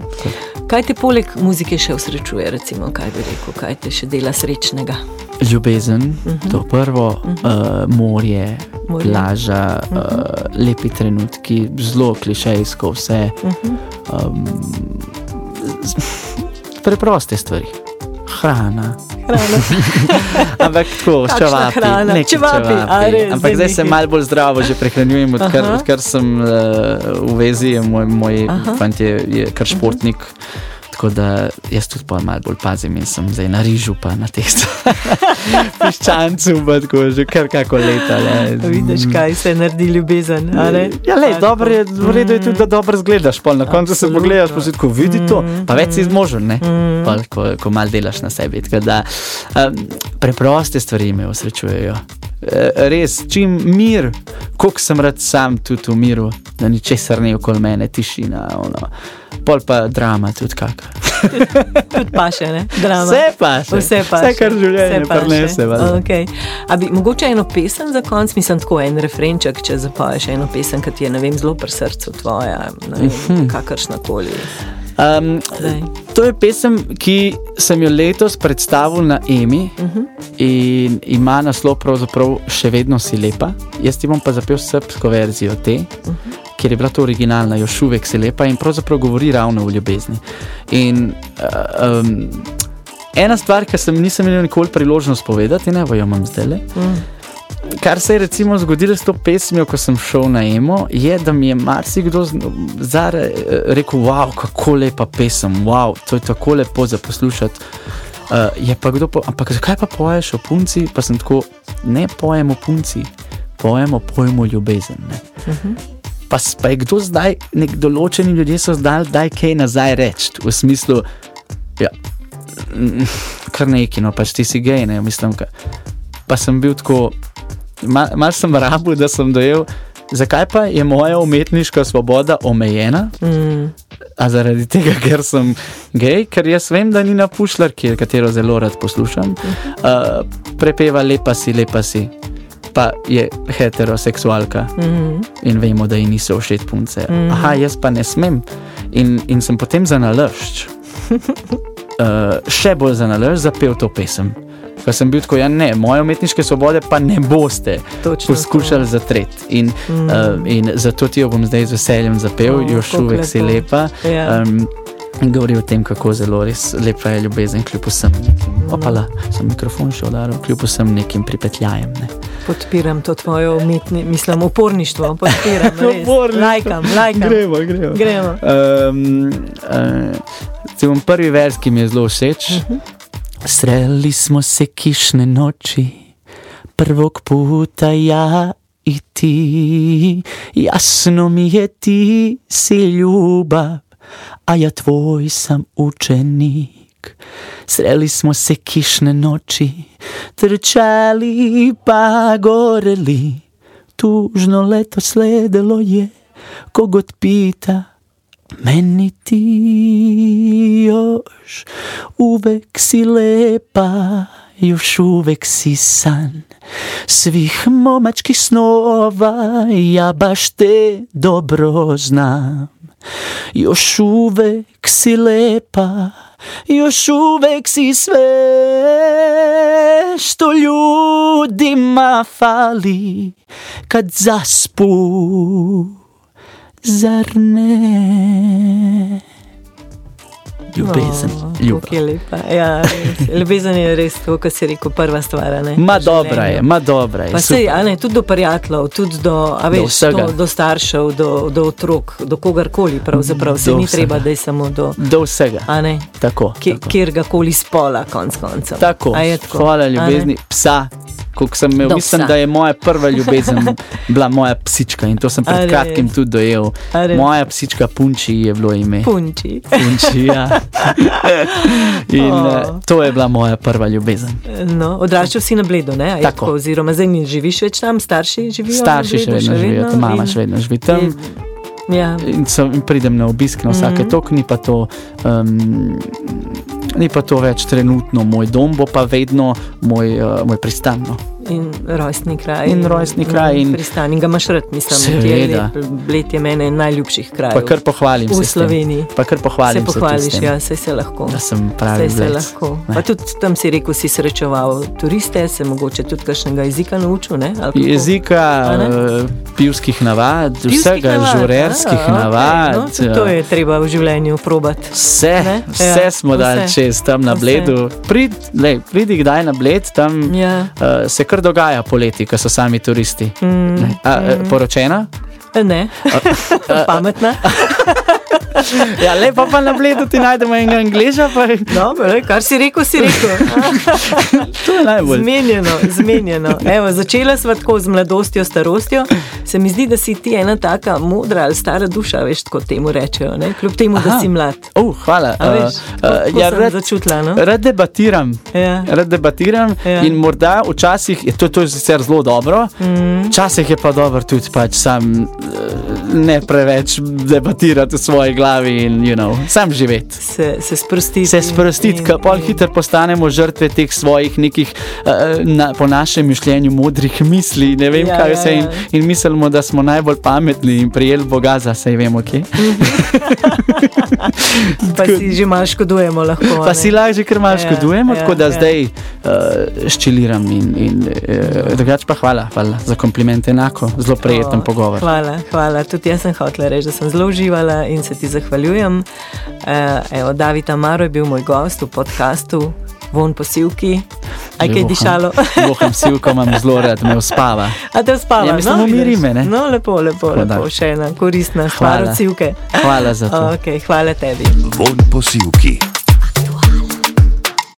Kaj 0.72 0.86
te 0.88 0.94
poleg 0.96 1.28
muzike 1.44 1.76
še 1.76 1.98
usrečuje, 1.98 2.46
recimo, 2.54 2.88
kaj 2.96 3.10
bi 3.12 3.24
rekel, 3.26 3.56
kaj 3.58 3.74
te 3.84 3.90
še 3.92 4.08
dela 4.08 4.32
srečnega? 4.32 4.96
Ljubezen, 5.44 6.06
uh 6.14 6.32
-huh. 6.32 6.52
to 6.52 6.62
prvo, 6.64 7.08
uh 7.10 7.26
-huh. 7.26 7.84
uh, 7.84 7.96
morje, 7.96 8.58
Morje. 8.88 9.12
plaža, 9.12 9.80
uh 9.84 9.98
-huh. 9.98 10.00
uh, 10.00 10.66
lepi 10.66 10.90
trenutki, 10.90 11.70
zelo 11.78 12.14
klišejsko 12.14 12.92
vse. 12.92 13.30
Uh 13.44 13.52
-huh. 13.52 14.28
um, 14.28 14.46
preproste 16.84 17.38
stvari. 17.38 17.68
Hrana, 18.40 18.96
Ampak 20.66 20.88
tako, 21.00 21.28
čevapi. 21.38 21.80
hrana? 21.80 22.14
neki 22.14 22.30
Čevapi, 22.30 22.76
a 22.88 22.98
res, 23.10 23.34
Ampak 23.34 23.56
zdaj 23.56 23.70
se 23.70 23.84
malo 23.84 24.08
bolj 24.08 24.22
zdravo 24.28 24.64
že 24.64 24.76
prehranjujem, 24.76 25.34
odkar, 25.34 25.64
odkar 25.78 26.02
sem 26.02 26.42
uh, 26.42 26.48
v 27.22 27.38
vezi, 27.38 27.80
moj, 27.80 28.06
moj 28.06 28.46
Aha. 28.50 28.76
fant 28.80 29.00
je, 29.00 29.22
je 29.28 29.46
kar 29.54 29.68
športnik. 29.68 30.18
Tako 31.02 31.14
da 31.14 31.50
jaz 31.72 31.88
tudi 31.88 32.06
pa 32.08 32.20
malo 32.20 32.40
bolj 32.46 32.56
pazim 32.64 32.98
in 32.98 33.06
sem 33.06 33.30
zdaj 33.30 33.48
na 33.50 33.62
rižu, 33.62 33.96
pa 34.02 34.12
na 34.16 34.28
testu. 34.28 34.68
Piščancu, 35.82 36.52
pa 36.66 36.76
tako 36.80 37.08
že 37.10 37.24
kar 37.26 37.48
kako 37.50 37.78
leta. 37.82 38.18
Le. 38.22 38.58
Vidiš, 38.70 39.08
kaj 39.14 39.34
se 39.36 39.56
naredi 39.56 39.86
ljubezen. 39.96 40.52
Ja, 40.54 41.16
le, 41.18 41.32
dobro 41.42 41.72
je, 41.74 41.84
v 41.90 42.12
redu 42.12 42.34
je 42.34 42.42
tudi, 42.42 42.58
da 42.58 42.66
dobro 42.66 42.98
zgledaš. 42.98 43.40
Pol. 43.40 43.58
Na 43.58 43.66
koncu 43.66 43.96
se 43.96 44.12
pogledaš, 44.14 44.54
pa 44.54 44.62
si 44.62 44.72
tako 44.72 44.88
vidi 44.94 45.24
to, 45.30 45.42
pa 45.68 45.74
več 45.74 45.98
si 45.98 46.06
zmožen, 46.06 46.46
ne? 46.48 46.60
Mm. 46.62 47.02
Pol, 47.08 47.24
ko, 47.30 47.48
ko 47.64 47.72
mal 47.74 47.90
delaš 47.90 48.22
na 48.22 48.30
sebi. 48.30 48.62
Tako 48.62 48.84
Da, 48.86 49.00
um, 49.58 49.80
preproste 50.20 50.80
stvari 50.80 51.14
me 51.18 51.26
osrečujejo. 51.28 51.96
E, 52.42 52.70
Res, 52.94 53.24
čim 53.30 53.58
mir, 53.74 54.12
koliko 54.54 54.86
sem 54.86 55.02
rad 55.02 55.18
sam 55.18 55.58
tudi 55.58 55.90
v 55.90 55.98
miru, 55.98 56.30
da 56.60 56.70
ni 56.70 56.80
česar 56.80 57.26
ne 57.26 57.34
okoli 57.42 57.60
mene, 57.60 57.90
tišina, 57.90 58.46
ono. 58.62 58.94
Pol 59.42 59.60
pa 59.60 59.88
drama 59.88 60.32
tudi 60.32 60.56
kakšna. 60.56 60.90
Tudi 61.92 62.12
paše, 62.12 62.48
ne? 62.48 62.66
Drama. 62.82 63.06
Vse 63.06 63.34
pa 63.38 63.64
še, 63.64 63.78
Vse 63.78 64.00
pa 64.10 64.18
vse 64.18 64.34
kar 64.34 64.52
življenje 64.52 65.06
valjda. 65.06 65.90
Okay. 65.94 66.26
A 66.68 66.78
bi 66.78 66.90
mogoče 66.90 67.26
eno 67.26 67.44
pesem 67.46 67.94
za 67.94 68.02
konc, 68.02 68.36
mislim, 68.36 68.60
tako 68.60 68.82
en 68.82 68.98
refrenček, 68.98 69.62
če 69.62 69.78
zapoješ 69.78 70.28
eno 70.28 70.48
pesem, 70.48 70.82
ki 70.82 70.92
ti 70.92 71.04
je 71.04 71.12
vem, 71.12 71.38
zelo 71.38 71.54
pri 71.56 71.72
srcu 71.72 72.12
tvoja, 72.14 72.58
vem, 72.82 73.06
Mhm. 73.06 73.48
kakršna 73.48 73.98
koli. 73.98 74.34
Um, 74.98 75.40
Daj. 75.60 75.82
to 76.14 76.24
je 76.24 76.34
pesem, 76.34 76.96
ki 76.96 77.16
sem 77.58 77.82
jo 77.82 77.90
letos 77.90 78.38
predstavil 78.38 79.02
na 79.04 79.20
EMI 79.30 79.70
uh 79.78 79.84
Mhm. 79.84 80.00
-huh. 80.00 80.06
in 80.38 81.00
ima 81.04 81.42
naslov 81.42 81.76
pravzaprav 81.76 82.40
še 82.50 82.70
vedno 82.70 83.00
si 83.00 83.18
lepa. 83.18 83.52
Jaz 83.82 83.98
ti 83.98 84.08
bom 84.08 84.20
pa 84.20 84.32
zapel 84.32 84.58
srpsko 84.58 85.10
verzijo 85.10 85.56
te, 85.56 85.76
uh 85.76 86.08
Mhm. 86.08 86.18
-huh. 86.26 86.41
Ker 86.62 86.72
je 86.72 86.78
bila 86.78 86.90
to 86.90 87.04
originalna, 87.04 87.56
još 87.58 87.82
uvek 87.82 88.06
si 88.06 88.18
lepa 88.18 88.46
in 88.46 88.56
pravzaprav 88.56 89.00
govori 89.00 89.32
ravno 89.32 89.66
o 89.66 89.70
ljubezni. 89.70 90.16
In, 90.72 91.14
uh, 91.42 92.02
um, 92.02 92.30
ena 93.16 93.38
stvar, 93.38 93.66
ki 93.66 93.78
sem 93.78 93.98
nisem 94.02 94.28
imel 94.28 94.46
nikoli 94.46 94.70
priložnost 94.70 95.26
povedati, 95.26 95.72
ne 95.72 95.86
vem, 95.86 96.00
imam 96.00 96.26
zdaj 96.26 96.46
le. 96.48 96.62
Mm. 96.76 97.02
Kar 97.80 98.00
se 98.00 98.16
je 98.16 98.20
recimo 98.20 98.58
zgodilo 98.58 98.96
s 98.96 99.04
to 99.04 99.14
pesmijo, 99.14 99.66
ko 99.66 99.78
sem 99.78 99.98
šel 99.98 100.30
na 100.32 100.42
emo, 100.44 100.88
je, 100.90 101.20
da 101.20 101.32
mi 101.32 101.48
je 101.48 101.56
marsikdo 101.56 102.26
zare 102.80 103.20
eh, 103.20 103.34
rekel: 103.68 104.00
Wow, 104.00 104.32
kako 104.36 104.76
lepa 104.76 105.06
pesem, 105.06 105.66
wow, 105.66 105.96
to 106.10 106.16
je 106.16 106.20
tako 106.20 106.54
lepo 106.56 106.88
za 106.88 106.98
poslušati. 106.98 107.60
Uh, 108.32 108.38
je 108.68 108.76
pa 108.76 108.92
kdo, 108.92 109.08
po, 109.08 109.22
ampak 109.28 109.52
zakaj 109.52 109.76
pa 109.76 109.86
poješ 109.86 110.34
o 110.34 110.38
punci? 110.38 110.88
Pa 110.94 111.02
sem 111.02 111.18
tako, 111.18 111.42
ne 111.84 112.08
pojem 112.08 112.52
o 112.52 112.56
punci, 112.66 113.04
pojem 113.58 113.94
o 113.94 114.00
pojmu 114.00 114.46
ljubezen. 114.46 114.98
Ne? 115.10 115.20
Pa, 115.46 115.52
s- 115.52 116.01
pa 116.32 116.72
je 116.72 116.80
kdo 116.86 117.00
zdaj, 117.04 117.36
nek 117.58 117.76
določeni 117.82 118.36
ljudje 118.38 118.60
so 118.62 118.76
zdaj, 118.78 119.10
da 119.12 119.26
je 119.28 119.36
kaj 119.36 119.56
nazaj 119.60 119.96
reči, 120.00 120.32
v 120.44 120.54
smislu, 120.56 121.02
ja, 121.82 121.92
kar 123.56 123.68
neki, 123.72 124.04
no 124.04 124.14
pač 124.16 124.36
ti 124.38 124.48
si 124.48 124.64
gej, 124.64 124.86
ne, 124.90 125.02
mislim, 125.04 125.36
ka, 125.38 125.50
pa 126.28 126.40
sem 126.40 126.62
bil 126.64 126.76
tako, 126.80 127.10
malo 127.84 128.18
mal 128.18 128.36
sem 128.36 128.56
rabu, 128.56 128.96
da 128.96 129.10
sem 129.12 129.34
dojel, 129.34 129.66
zakaj 130.12 130.46
pa 130.52 130.66
je 130.72 130.84
moja 130.84 131.20
umetniška 131.20 131.84
svoboda 131.86 132.38
omejena. 132.44 133.10
Mm. 133.22 133.72
A 134.18 134.30
zaradi 134.30 134.66
tega, 134.70 134.94
ker 135.02 135.24
sem 135.26 135.54
gej, 135.98 136.26
ker 136.30 136.48
jaz 136.48 136.70
vem, 136.72 136.92
da 136.92 137.04
ni 137.04 137.16
na 137.18 137.28
pušlarki, 137.32 137.96
katero 138.00 138.32
zelo 138.32 138.60
rad 138.60 138.78
poslušam, 138.80 139.34
uh, 139.34 140.22
prepeva 140.60 141.02
lepa 141.04 141.34
si, 141.36 141.54
lepa 141.56 141.84
si, 141.84 142.06
pa 142.74 142.92
je 143.08 143.30
heteroseksualka 143.58 144.68
Mm. 144.78 145.22
in 145.44 145.60
vemo, 145.60 145.88
da 145.88 145.96
ji 145.96 146.06
niso 146.06 146.40
všeč 146.40 146.62
punce. 146.70 147.06
Aha, 147.32 147.54
jaz 147.54 147.78
pa 147.82 147.90
ne 147.90 148.04
smem. 148.04 148.42
In, 148.92 149.20
in 149.28 149.42
sem 149.42 149.58
potem 149.58 149.86
za 149.86 150.00
nalašč, 150.00 150.66
uh, 151.12 151.18
še 152.62 152.76
bolj 152.76 152.94
za 152.94 153.08
nalašč, 153.08 153.44
zapel 153.44 153.76
to 153.76 153.90
pesem. 153.90 154.34
Ker 154.82 154.96
sem 154.98 155.12
bil 155.14 155.22
tako, 155.22 155.38
ja, 155.38 155.48
ne, 155.48 155.76
moje 155.78 156.02
umetniške 156.02 156.44
svobode 156.44 156.82
pa 156.90 157.00
ne 157.00 157.20
boste 157.20 157.78
Točno 158.04 158.34
poskušali 158.34 158.86
zatreti. 158.86 159.46
In, 159.50 159.72
mm. 159.90 160.08
uh, 160.10 160.42
in 160.46 160.72
zato 160.76 161.08
ti 161.08 161.22
jo 161.22 161.30
bom 161.30 161.46
zdaj 161.46 161.66
z 161.66 161.78
veseljem 161.78 162.20
zapel, 162.20 162.56
oh, 162.56 162.72
još 162.72 162.94
uvek 162.94 163.26
si 163.26 163.42
lepa. 163.42 163.88
Ja. 164.04 164.42
Um, 164.42 164.68
in 165.22 165.32
govori 165.32 165.58
o 165.58 165.62
tem, 165.62 165.84
kako 165.84 166.14
zelo 166.14 166.44
res 166.46 166.74
lepa 166.74 167.10
je 167.10 167.22
ljubezen, 167.22 167.64
kljub 167.64 167.86
vsem 167.88 168.12
nekim. 168.24 168.56
Opala, 168.74 169.06
sem 169.32 169.48
mikrofon 169.48 169.92
še 169.94 170.06
udaril, 170.10 170.38
kljub 170.46 170.64
vsem 170.66 170.94
nekim 170.96 171.26
pripetljajem. 171.28 171.92
Ne. 172.00 172.08
Podpiram 172.46 173.02
to 173.06 173.16
tvoje 173.16 173.50
umetni, 173.50 174.04
mislim, 174.04 174.44
uporništvo. 174.44 175.16
Podpiram, 175.22 175.78
res. 175.84 176.02
Uporništvo. 176.02 176.46
Lajkam, 176.46 176.90
lajkam. 176.96 177.30
Gremo, 177.30 177.62
gremo. 177.70 177.94
Gremo. 177.98 178.34
Um, 178.42 179.30
uh, 179.68 180.88
bom 180.88 181.04
prvi 181.06 181.30
vers, 181.30 181.60
ki 181.62 181.72
mi 181.72 181.86
je 181.86 181.92
zelo 181.94 182.08
všeč. 182.10 182.50
Uh 182.50 182.70
-huh. 182.70 182.80
Sreli 183.46 184.12
smo 184.12 184.42
se 184.42 184.66
kišne 184.66 185.26
noči, 185.26 185.88
prvog 186.76 187.22
puta 187.24 187.92
ja 187.92 188.52
i 188.86 189.00
ti. 189.14 190.22
Jasno 190.56 191.30
mi 191.30 191.50
je 191.54 191.68
ti 191.68 192.38
si 192.48 192.76
ljubav, 192.76 193.78
a 194.46 194.56
ja 194.56 194.70
tvoj 194.70 195.30
sam 195.30 195.64
učenik. 195.76 197.18
Sreli 197.66 198.08
smo 198.08 198.34
se 198.34 198.56
kišne 198.56 199.14
noči, 199.14 199.72
trčali 200.36 201.74
pa 201.86 202.38
goreli. 202.40 203.34
Tužno 203.96 204.62
leto 204.62 205.02
sledilo 205.02 205.80
je, 205.80 206.10
kogod 206.72 207.14
pita, 207.20 207.84
meni 208.64 209.12
ti 209.24 210.84
još 210.88 211.66
uvek 212.18 212.80
si 212.80 213.06
lepa, 213.06 214.26
još 214.60 215.00
uvek 215.00 215.46
si 215.46 215.76
san 215.76 216.42
svih 217.08 217.68
momačkih 217.68 218.40
snova, 218.40 219.66
ja 219.70 220.14
baš 220.14 220.50
te 220.50 221.06
dobro 221.14 221.98
znam. 221.98 222.81
Još 223.54 224.00
uvek 224.00 224.88
si 224.88 225.18
lepa, 225.18 226.10
još 226.68 227.10
uvek 227.10 227.68
si 227.68 227.94
sve 227.94 228.18
što 230.20 230.52
ljudima 230.54 232.26
fali 232.38 233.32
kad 233.88 234.12
zaspu, 234.12 234.86
zar 236.84 237.32
ne? 237.36 239.22
Ljubezen, 240.76 241.30
O, 241.34 241.54
ljubav. 241.62 241.82
kako 241.82 241.96
je 241.96 242.02
lepa. 242.04 242.38
Ja. 242.50 242.82
Ljubezen 243.32 243.78
je 243.78 243.96
res 243.96 244.14
to, 244.16 244.38
kar 244.38 244.52
si 244.52 244.68
rekel, 244.68 244.92
prva 244.92 245.22
stvar. 245.22 245.64
ne, 245.64 245.78
Ma 245.78 246.00
dobra 246.00 246.46
je, 246.46 246.62
ma 246.62 246.80
dobra 246.82 247.24
je. 247.24 247.32
Pa 247.32 247.40
sej, 247.40 247.68
ne, 247.84 247.98
tudi 247.98 248.14
do 248.14 248.22
prijateljev, 248.24 248.88
tudi 248.88 249.18
do, 249.20 249.36
veš, 249.66 249.82
vsega. 249.86 250.18
do, 250.20 250.32
do 250.34 250.48
staršev, 250.48 251.12
do, 251.14 251.50
do 251.50 251.64
otrok, 251.64 252.22
do 252.22 252.38
kogarkoli. 252.38 253.00
Pravzaprav 253.02 253.58
se 253.58 253.72
Do 253.72 253.78
ni 253.78 253.86
vsega. 253.86 253.98
treba, 253.98 254.20
da 254.20 254.30
je 254.30 254.36
samo 254.38 254.70
do, 254.70 254.94
Do 254.98 255.22
vsega. 255.22 255.60
a 255.68 255.82
ne, 255.82 256.00
Tako. 256.20 256.54
kje- 256.60 256.74
tako. 256.74 256.90
kjerkoli 256.90 257.52
spola, 257.54 258.04
konc 258.06 258.38
koncev. 258.38 258.78
Tako, 258.80 259.12
tako? 259.42 259.58
hvala 259.58 259.88
ljubezni, 259.88 260.38
psa. 260.50 260.88
Koliko 261.36 261.58
sem 261.58 261.72
imel, 261.72 261.90
Do 261.90 261.96
mislim, 261.96 262.20
psa. 262.22 262.28
da 262.28 262.36
je 262.36 262.48
moja 262.48 262.74
prva 262.74 263.10
ljubezen 263.10 263.76
bila 264.08 264.30
moja 264.30 264.56
psička 264.56 265.08
in 265.08 265.18
to 265.18 265.30
sem 265.30 265.44
pred 265.44 265.70
kratkim 265.70 266.10
tudi 266.10 266.32
dojel. 266.32 266.72
Moja 267.18 267.46
psička 267.46 267.88
Punči 267.88 268.36
je 268.36 268.54
bilo 268.54 268.74
ime. 268.74 269.04
Punči. 269.04 269.62
Punči, 269.70 270.26
ja. 270.26 270.50
In 272.12 272.32
oh. 272.32 272.80
to 272.86 273.04
je 273.04 273.12
bila 273.12 273.28
moja 273.28 273.56
prva 273.56 273.88
ljubezen. 273.88 274.30
No, 274.78 274.98
odraščal 274.98 275.42
si 275.42 275.56
na 275.56 275.64
bledu, 275.64 275.96
ne? 275.96 276.10
je 276.10 276.22
Tako. 276.22 276.42
Tako, 276.42 276.52
oziroma, 276.54 276.94
zdaj 276.94 277.08
ne 277.08 277.26
živiš 277.26 277.62
več 277.62 277.80
tam, 277.80 278.00
starši 278.00 278.50
živijo 278.52 278.82
Starši 278.82 279.18
na 279.18 279.20
še 279.20 279.32
Bledu, 279.32 279.38
vedno 279.38 279.58
živijo, 279.58 279.88
tam 279.92 280.00
mama 280.00 280.24
in- 280.24 280.28
še 280.28 280.40
vedno 280.40 280.58
živi 280.60 280.78
tam. 280.78 281.14
Ja, 281.92 282.16
In 282.28 282.46
so, 282.46 282.66
in 282.72 282.82
pridem 282.82 283.18
na 283.18 283.28
obisk 283.28 283.64
na 283.64 283.72
vsake 283.72 284.04
mm. 284.04 284.08
-hmm. 284.08 284.12
tok, 284.12 284.32
ni 284.32 284.44
pa, 284.44 284.58
to, 284.58 284.88
um, 285.26 286.00
ni 286.98 287.10
pa 287.10 287.22
to 287.22 287.40
več 287.44 287.66
trenutno 287.70 288.24
moj 288.28 288.50
dom, 288.52 288.76
bo 288.78 288.88
pa 288.90 289.06
vedno 289.10 289.54
moj, 289.82 290.16
uh, 290.20 290.42
moj 290.48 290.60
pristan. 290.62 291.04
No. 291.08 291.18
In 291.50 291.66
rojstni 291.88 292.38
kraj. 292.38 292.68
In 292.68 292.86
rojstni 292.86 293.26
kraj 293.26 293.56
in- 293.56 293.74
pristan. 293.74 294.14
In 294.14 294.20
ga 294.20 294.28
imaš 294.28 294.48
rad, 294.48 294.64
mislim, 294.72 295.00
Seveda. 295.00 295.70
je. 295.74 295.84
Bled 296.08 296.34
je 296.34 296.40
mene 296.40 296.68
en 296.68 296.76
najljubših 296.76 297.32
krajev. 297.32 297.54
Pa 297.54 297.62
kar 297.64 297.80
pohvalim 297.80 298.30
v 298.30 298.34
se. 298.36 298.46
Sloveniji. 298.46 299.06
Pa 299.16 299.24
kar 299.24 299.38
pohvalim 299.40 299.86
se 299.86 299.92
se 299.92 300.00
pohvališ, 300.00 300.34
tem. 300.34 300.44
ja, 300.44 300.60
se, 300.60 300.76
se 300.76 300.94
lahko. 300.94 301.28
Da 301.28 301.40
sem 301.40 301.72
pravi 301.72 302.10
Saj 302.10 302.18
se 302.20 302.30
lahko. 302.30 302.78
Ne. 302.88 302.96
Pa 302.96 303.02
tudi 303.02 303.24
tam 303.42 303.56
si 303.56 303.70
rekel, 303.70 303.94
si 303.94 304.08
srečeval 304.08 304.84
turiste, 304.96 305.48
se 305.48 305.64
mogoče 305.64 306.04
tudi 306.04 306.24
kakšnega 306.24 306.64
jezika 306.64 306.98
naučil. 306.98 307.38
Ne? 307.38 307.54
Jezika, 307.76 308.72
pivskih 309.58 310.02
navad, 310.02 310.54
Pivskih 310.54 310.80
vsega, 310.82 311.12
navad, 311.12 311.38
žurerskih 311.38 311.92
a, 311.94 312.04
okej, 312.04 312.14
navad. 312.16 312.76
No, 312.76 312.88
tudi 312.88 313.14
to 313.14 313.26
je 313.26 313.44
treba 313.44 313.80
v 313.80 313.88
življenju 313.88 314.38
probati. 314.38 314.90
Vse, 314.92 315.42
Ne? 315.42 315.64
vse 315.68 315.86
Ja, 315.98 316.12
smo 316.12 316.38
dali 316.38 316.62
čez 316.68 317.02
tam 317.02 317.22
na 317.22 317.34
Vse. 317.34 317.42
bledu. 317.42 317.90
Prid, 318.08 318.32
lej, 318.54 318.80
pridi 318.84 319.18
kdaj 319.18 319.44
na 319.44 319.54
bled, 319.54 319.84
tam 319.92 320.34
Ja. 320.34 320.68
uh, 320.76 320.88
se 321.08 321.24
kar 321.32 321.40
dogaja 321.42 321.84
poleti, 321.88 322.26
ko 322.28 322.36
so 322.38 322.50
sami 322.52 322.80
turisti. 322.84 323.32
Mm, 323.42 323.76
Ne. 323.80 323.90
A, 324.04 324.16
mm. 324.20 324.50
Poročena? 324.52 325.06
Ne, 325.64 325.88
pametna. 326.88 327.36
Ja, 329.06 329.14
lepo 329.16 329.48
pa 329.52 329.62
na 329.62 329.74
bledu 329.74 330.06
ti 330.06 330.20
najdemo 330.20 330.56
enega 330.56 330.78
angliža, 330.78 331.30
pa 331.34 331.48
Dobro, 331.74 332.08
lej, 332.08 332.22
kar 332.22 332.44
si 332.44 332.58
rekel, 332.58 332.86
si 332.86 333.00
rekel. 333.00 333.30
to 334.66 334.74
je 334.74 334.84
najbolj. 334.84 335.20
Zmenjeno, 335.20 335.70
zmenjeno. 335.90 336.58
Evo, 336.68 336.92
začela 336.92 337.38
sva 337.38 337.56
tako 337.56 337.80
z 337.80 337.88
mladostjo, 337.88 338.46
starostjo. 338.46 339.06
Se 339.46 339.60
mi 339.60 339.70
zdi, 339.70 339.88
da 339.88 339.98
si 339.98 340.16
ti 340.16 340.36
ena 340.36 340.56
taka 340.56 340.98
modra 340.98 341.44
ali 341.44 341.56
stara 341.56 341.88
duša, 341.88 342.18
veš, 342.18 342.44
kot 342.44 342.66
temu 342.66 342.92
rečejo, 342.92 343.38
ne? 343.38 343.54
kljub 343.54 343.76
temu, 343.76 343.96
da 343.96 344.10
Aha. 344.10 344.20
si 344.20 344.28
mlad. 344.28 344.56
Uh, 344.76 344.96
hvala. 344.98 345.36
A 345.40 345.50
veš, 345.50 345.62
Uh, 345.62 346.10
uh, 346.10 346.26
tako 346.26 346.40
ja, 346.40 346.50
rad, 346.50 346.72
začutila, 346.72 347.22
no? 347.22 347.36
rad 347.38 347.62
debatiram. 347.62 348.32
Ja. 348.54 348.84
Rad 348.88 349.08
debatiram 349.08 349.76
Ja. 349.86 350.02
in 350.02 350.14
morda 350.16 350.62
včasih 350.70 351.28
je 351.28 351.38
to, 351.38 351.48
to 351.48 351.62
je 351.62 351.68
sicer 351.70 352.02
zelo 352.02 352.22
dobro, 352.24 352.68
Mm. 352.80 353.28
včasih 353.30 353.70
je 353.70 353.78
pa 353.78 353.92
dobro 353.92 354.22
tudi 354.24 354.50
pač 354.54 354.74
sam 354.74 355.14
eh, 355.14 355.28
ne 356.14 356.42
preveč 356.42 357.00
debatirati 357.02 357.96
v 357.96 358.00
svoji 358.00 358.34
glavi 358.34 358.41
in 358.66 359.04
you 359.04 359.16
know, 359.16 359.38
sam 359.48 359.72
živeti. 359.72 360.16
Se, 360.16 360.58
se 360.62 360.76
sprostiti. 360.76 361.26
Se 361.26 361.42
sprostiti, 361.42 362.04
ker 362.04 362.18
pol 362.24 362.38
hitro 362.38 362.68
postanemo 362.74 363.30
žrtve 363.30 363.70
teh 363.70 363.94
svojih 363.94 364.40
nekih, 364.40 364.74
uh, 365.06 365.12
na, 365.46 365.74
po 365.78 365.88
našem 365.88 366.28
mišljenju, 366.28 366.72
modrih 366.72 367.22
misli. 367.22 367.76
Ne 367.76 367.90
vem, 367.90 368.08
Ja, 368.08 368.18
kaj 368.18 368.32
ja, 368.32 368.40
vse. 368.40 368.54
In, 368.54 368.64
ja. 368.64 368.70
in 368.92 369.08
mislimo, 369.08 369.50
da 369.50 369.62
smo 369.62 369.82
najbolj 369.82 370.16
pametni 370.24 370.78
in 370.78 370.90
prijeli 370.90 371.24
Boga 371.24 371.60
za 371.60 371.72
vse, 371.72 371.98
vemo, 371.98 372.22
kje. 372.22 372.44
Pa 374.98 375.06
si 375.06 375.34
že 375.34 375.46
malo 375.46 375.66
škodujemo, 375.66 376.24
lahko. 376.24 376.64
Pa 376.66 376.74
ne. 376.74 376.76
si 376.76 376.92
lažje, 376.92 377.24
ker 377.24 377.40
malo 377.40 377.58
Ja, 377.60 377.68
škodujemo, 377.68 378.14
ja, 378.14 378.20
tako 378.20 378.36
da 378.36 378.46
ja. 378.46 378.52
zdaj 378.52 378.84
uh, 378.84 378.90
ščiliram. 379.88 380.46
In, 380.52 380.74
in, 380.78 381.04
uh, 381.08 381.76
drugače 381.78 382.06
pa 382.08 382.14
hvala, 382.20 382.48
hvala 382.54 382.78
za 382.86 382.96
kompliment, 382.96 383.48
enako, 383.48 383.92
zelo 383.98 384.16
prijeten 384.16 384.62
pogovor. 384.62 385.00
Hvala, 385.00 385.40
hvala. 385.52 385.84
Tudi 385.84 386.10
jaz 386.10 386.22
sem 386.26 386.34
hotela 386.38 386.68
reči, 386.72 386.88
da 386.90 386.94
sem 386.96 387.10
zelo 387.10 387.28
uživala 387.28 387.86
in 387.88 388.04
se 388.04 388.16
ti 388.16 388.28
zahvaljujem. 388.32 389.02
Uh, 389.02 389.76
evo, 390.12 390.34
David 390.34 390.70
Amaro 390.70 391.04
je 391.06 391.10
bil 391.10 391.26
moj 391.26 391.44
gost 391.44 391.82
v 391.82 391.88
podkastu 391.88 392.72
Von 393.12 393.34
posilki. 393.36 394.00
Aj 394.58 394.70
kaj 394.72 394.84
dišalo. 394.88 395.32
Voham 395.68 395.94
silko 396.02 396.32
imam 396.32 396.48
zelo 396.62 396.80
rad, 396.82 397.04
me 397.04 397.18
uspava. 397.18 397.68
A 397.94 398.04
te 398.04 398.14
uspava? 398.16 398.48
Ja, 398.48 398.56
mislim, 398.56 398.78
no, 398.78 398.84
umiri 398.84 399.18
me, 399.18 399.34
ne? 399.34 399.44
No, 399.44 399.66
lepo, 399.68 400.00
lepo, 400.02 400.32
Tako 400.32 400.46
da. 400.46 400.56
lepo. 400.56 400.70
Še 400.70 400.94
ena 400.96 401.10
koristna 401.20 401.68
stvar 401.70 401.98
Hvala. 401.98 402.12
od 402.12 402.18
silke. 402.18 402.54
Hvala 402.82 403.14
za 403.14 403.30
to. 403.30 403.42
Okay, 403.60 403.82
hvala 403.86 404.14
tebi. 404.14 404.48
Von 404.78 404.96
posilki. 405.12 405.91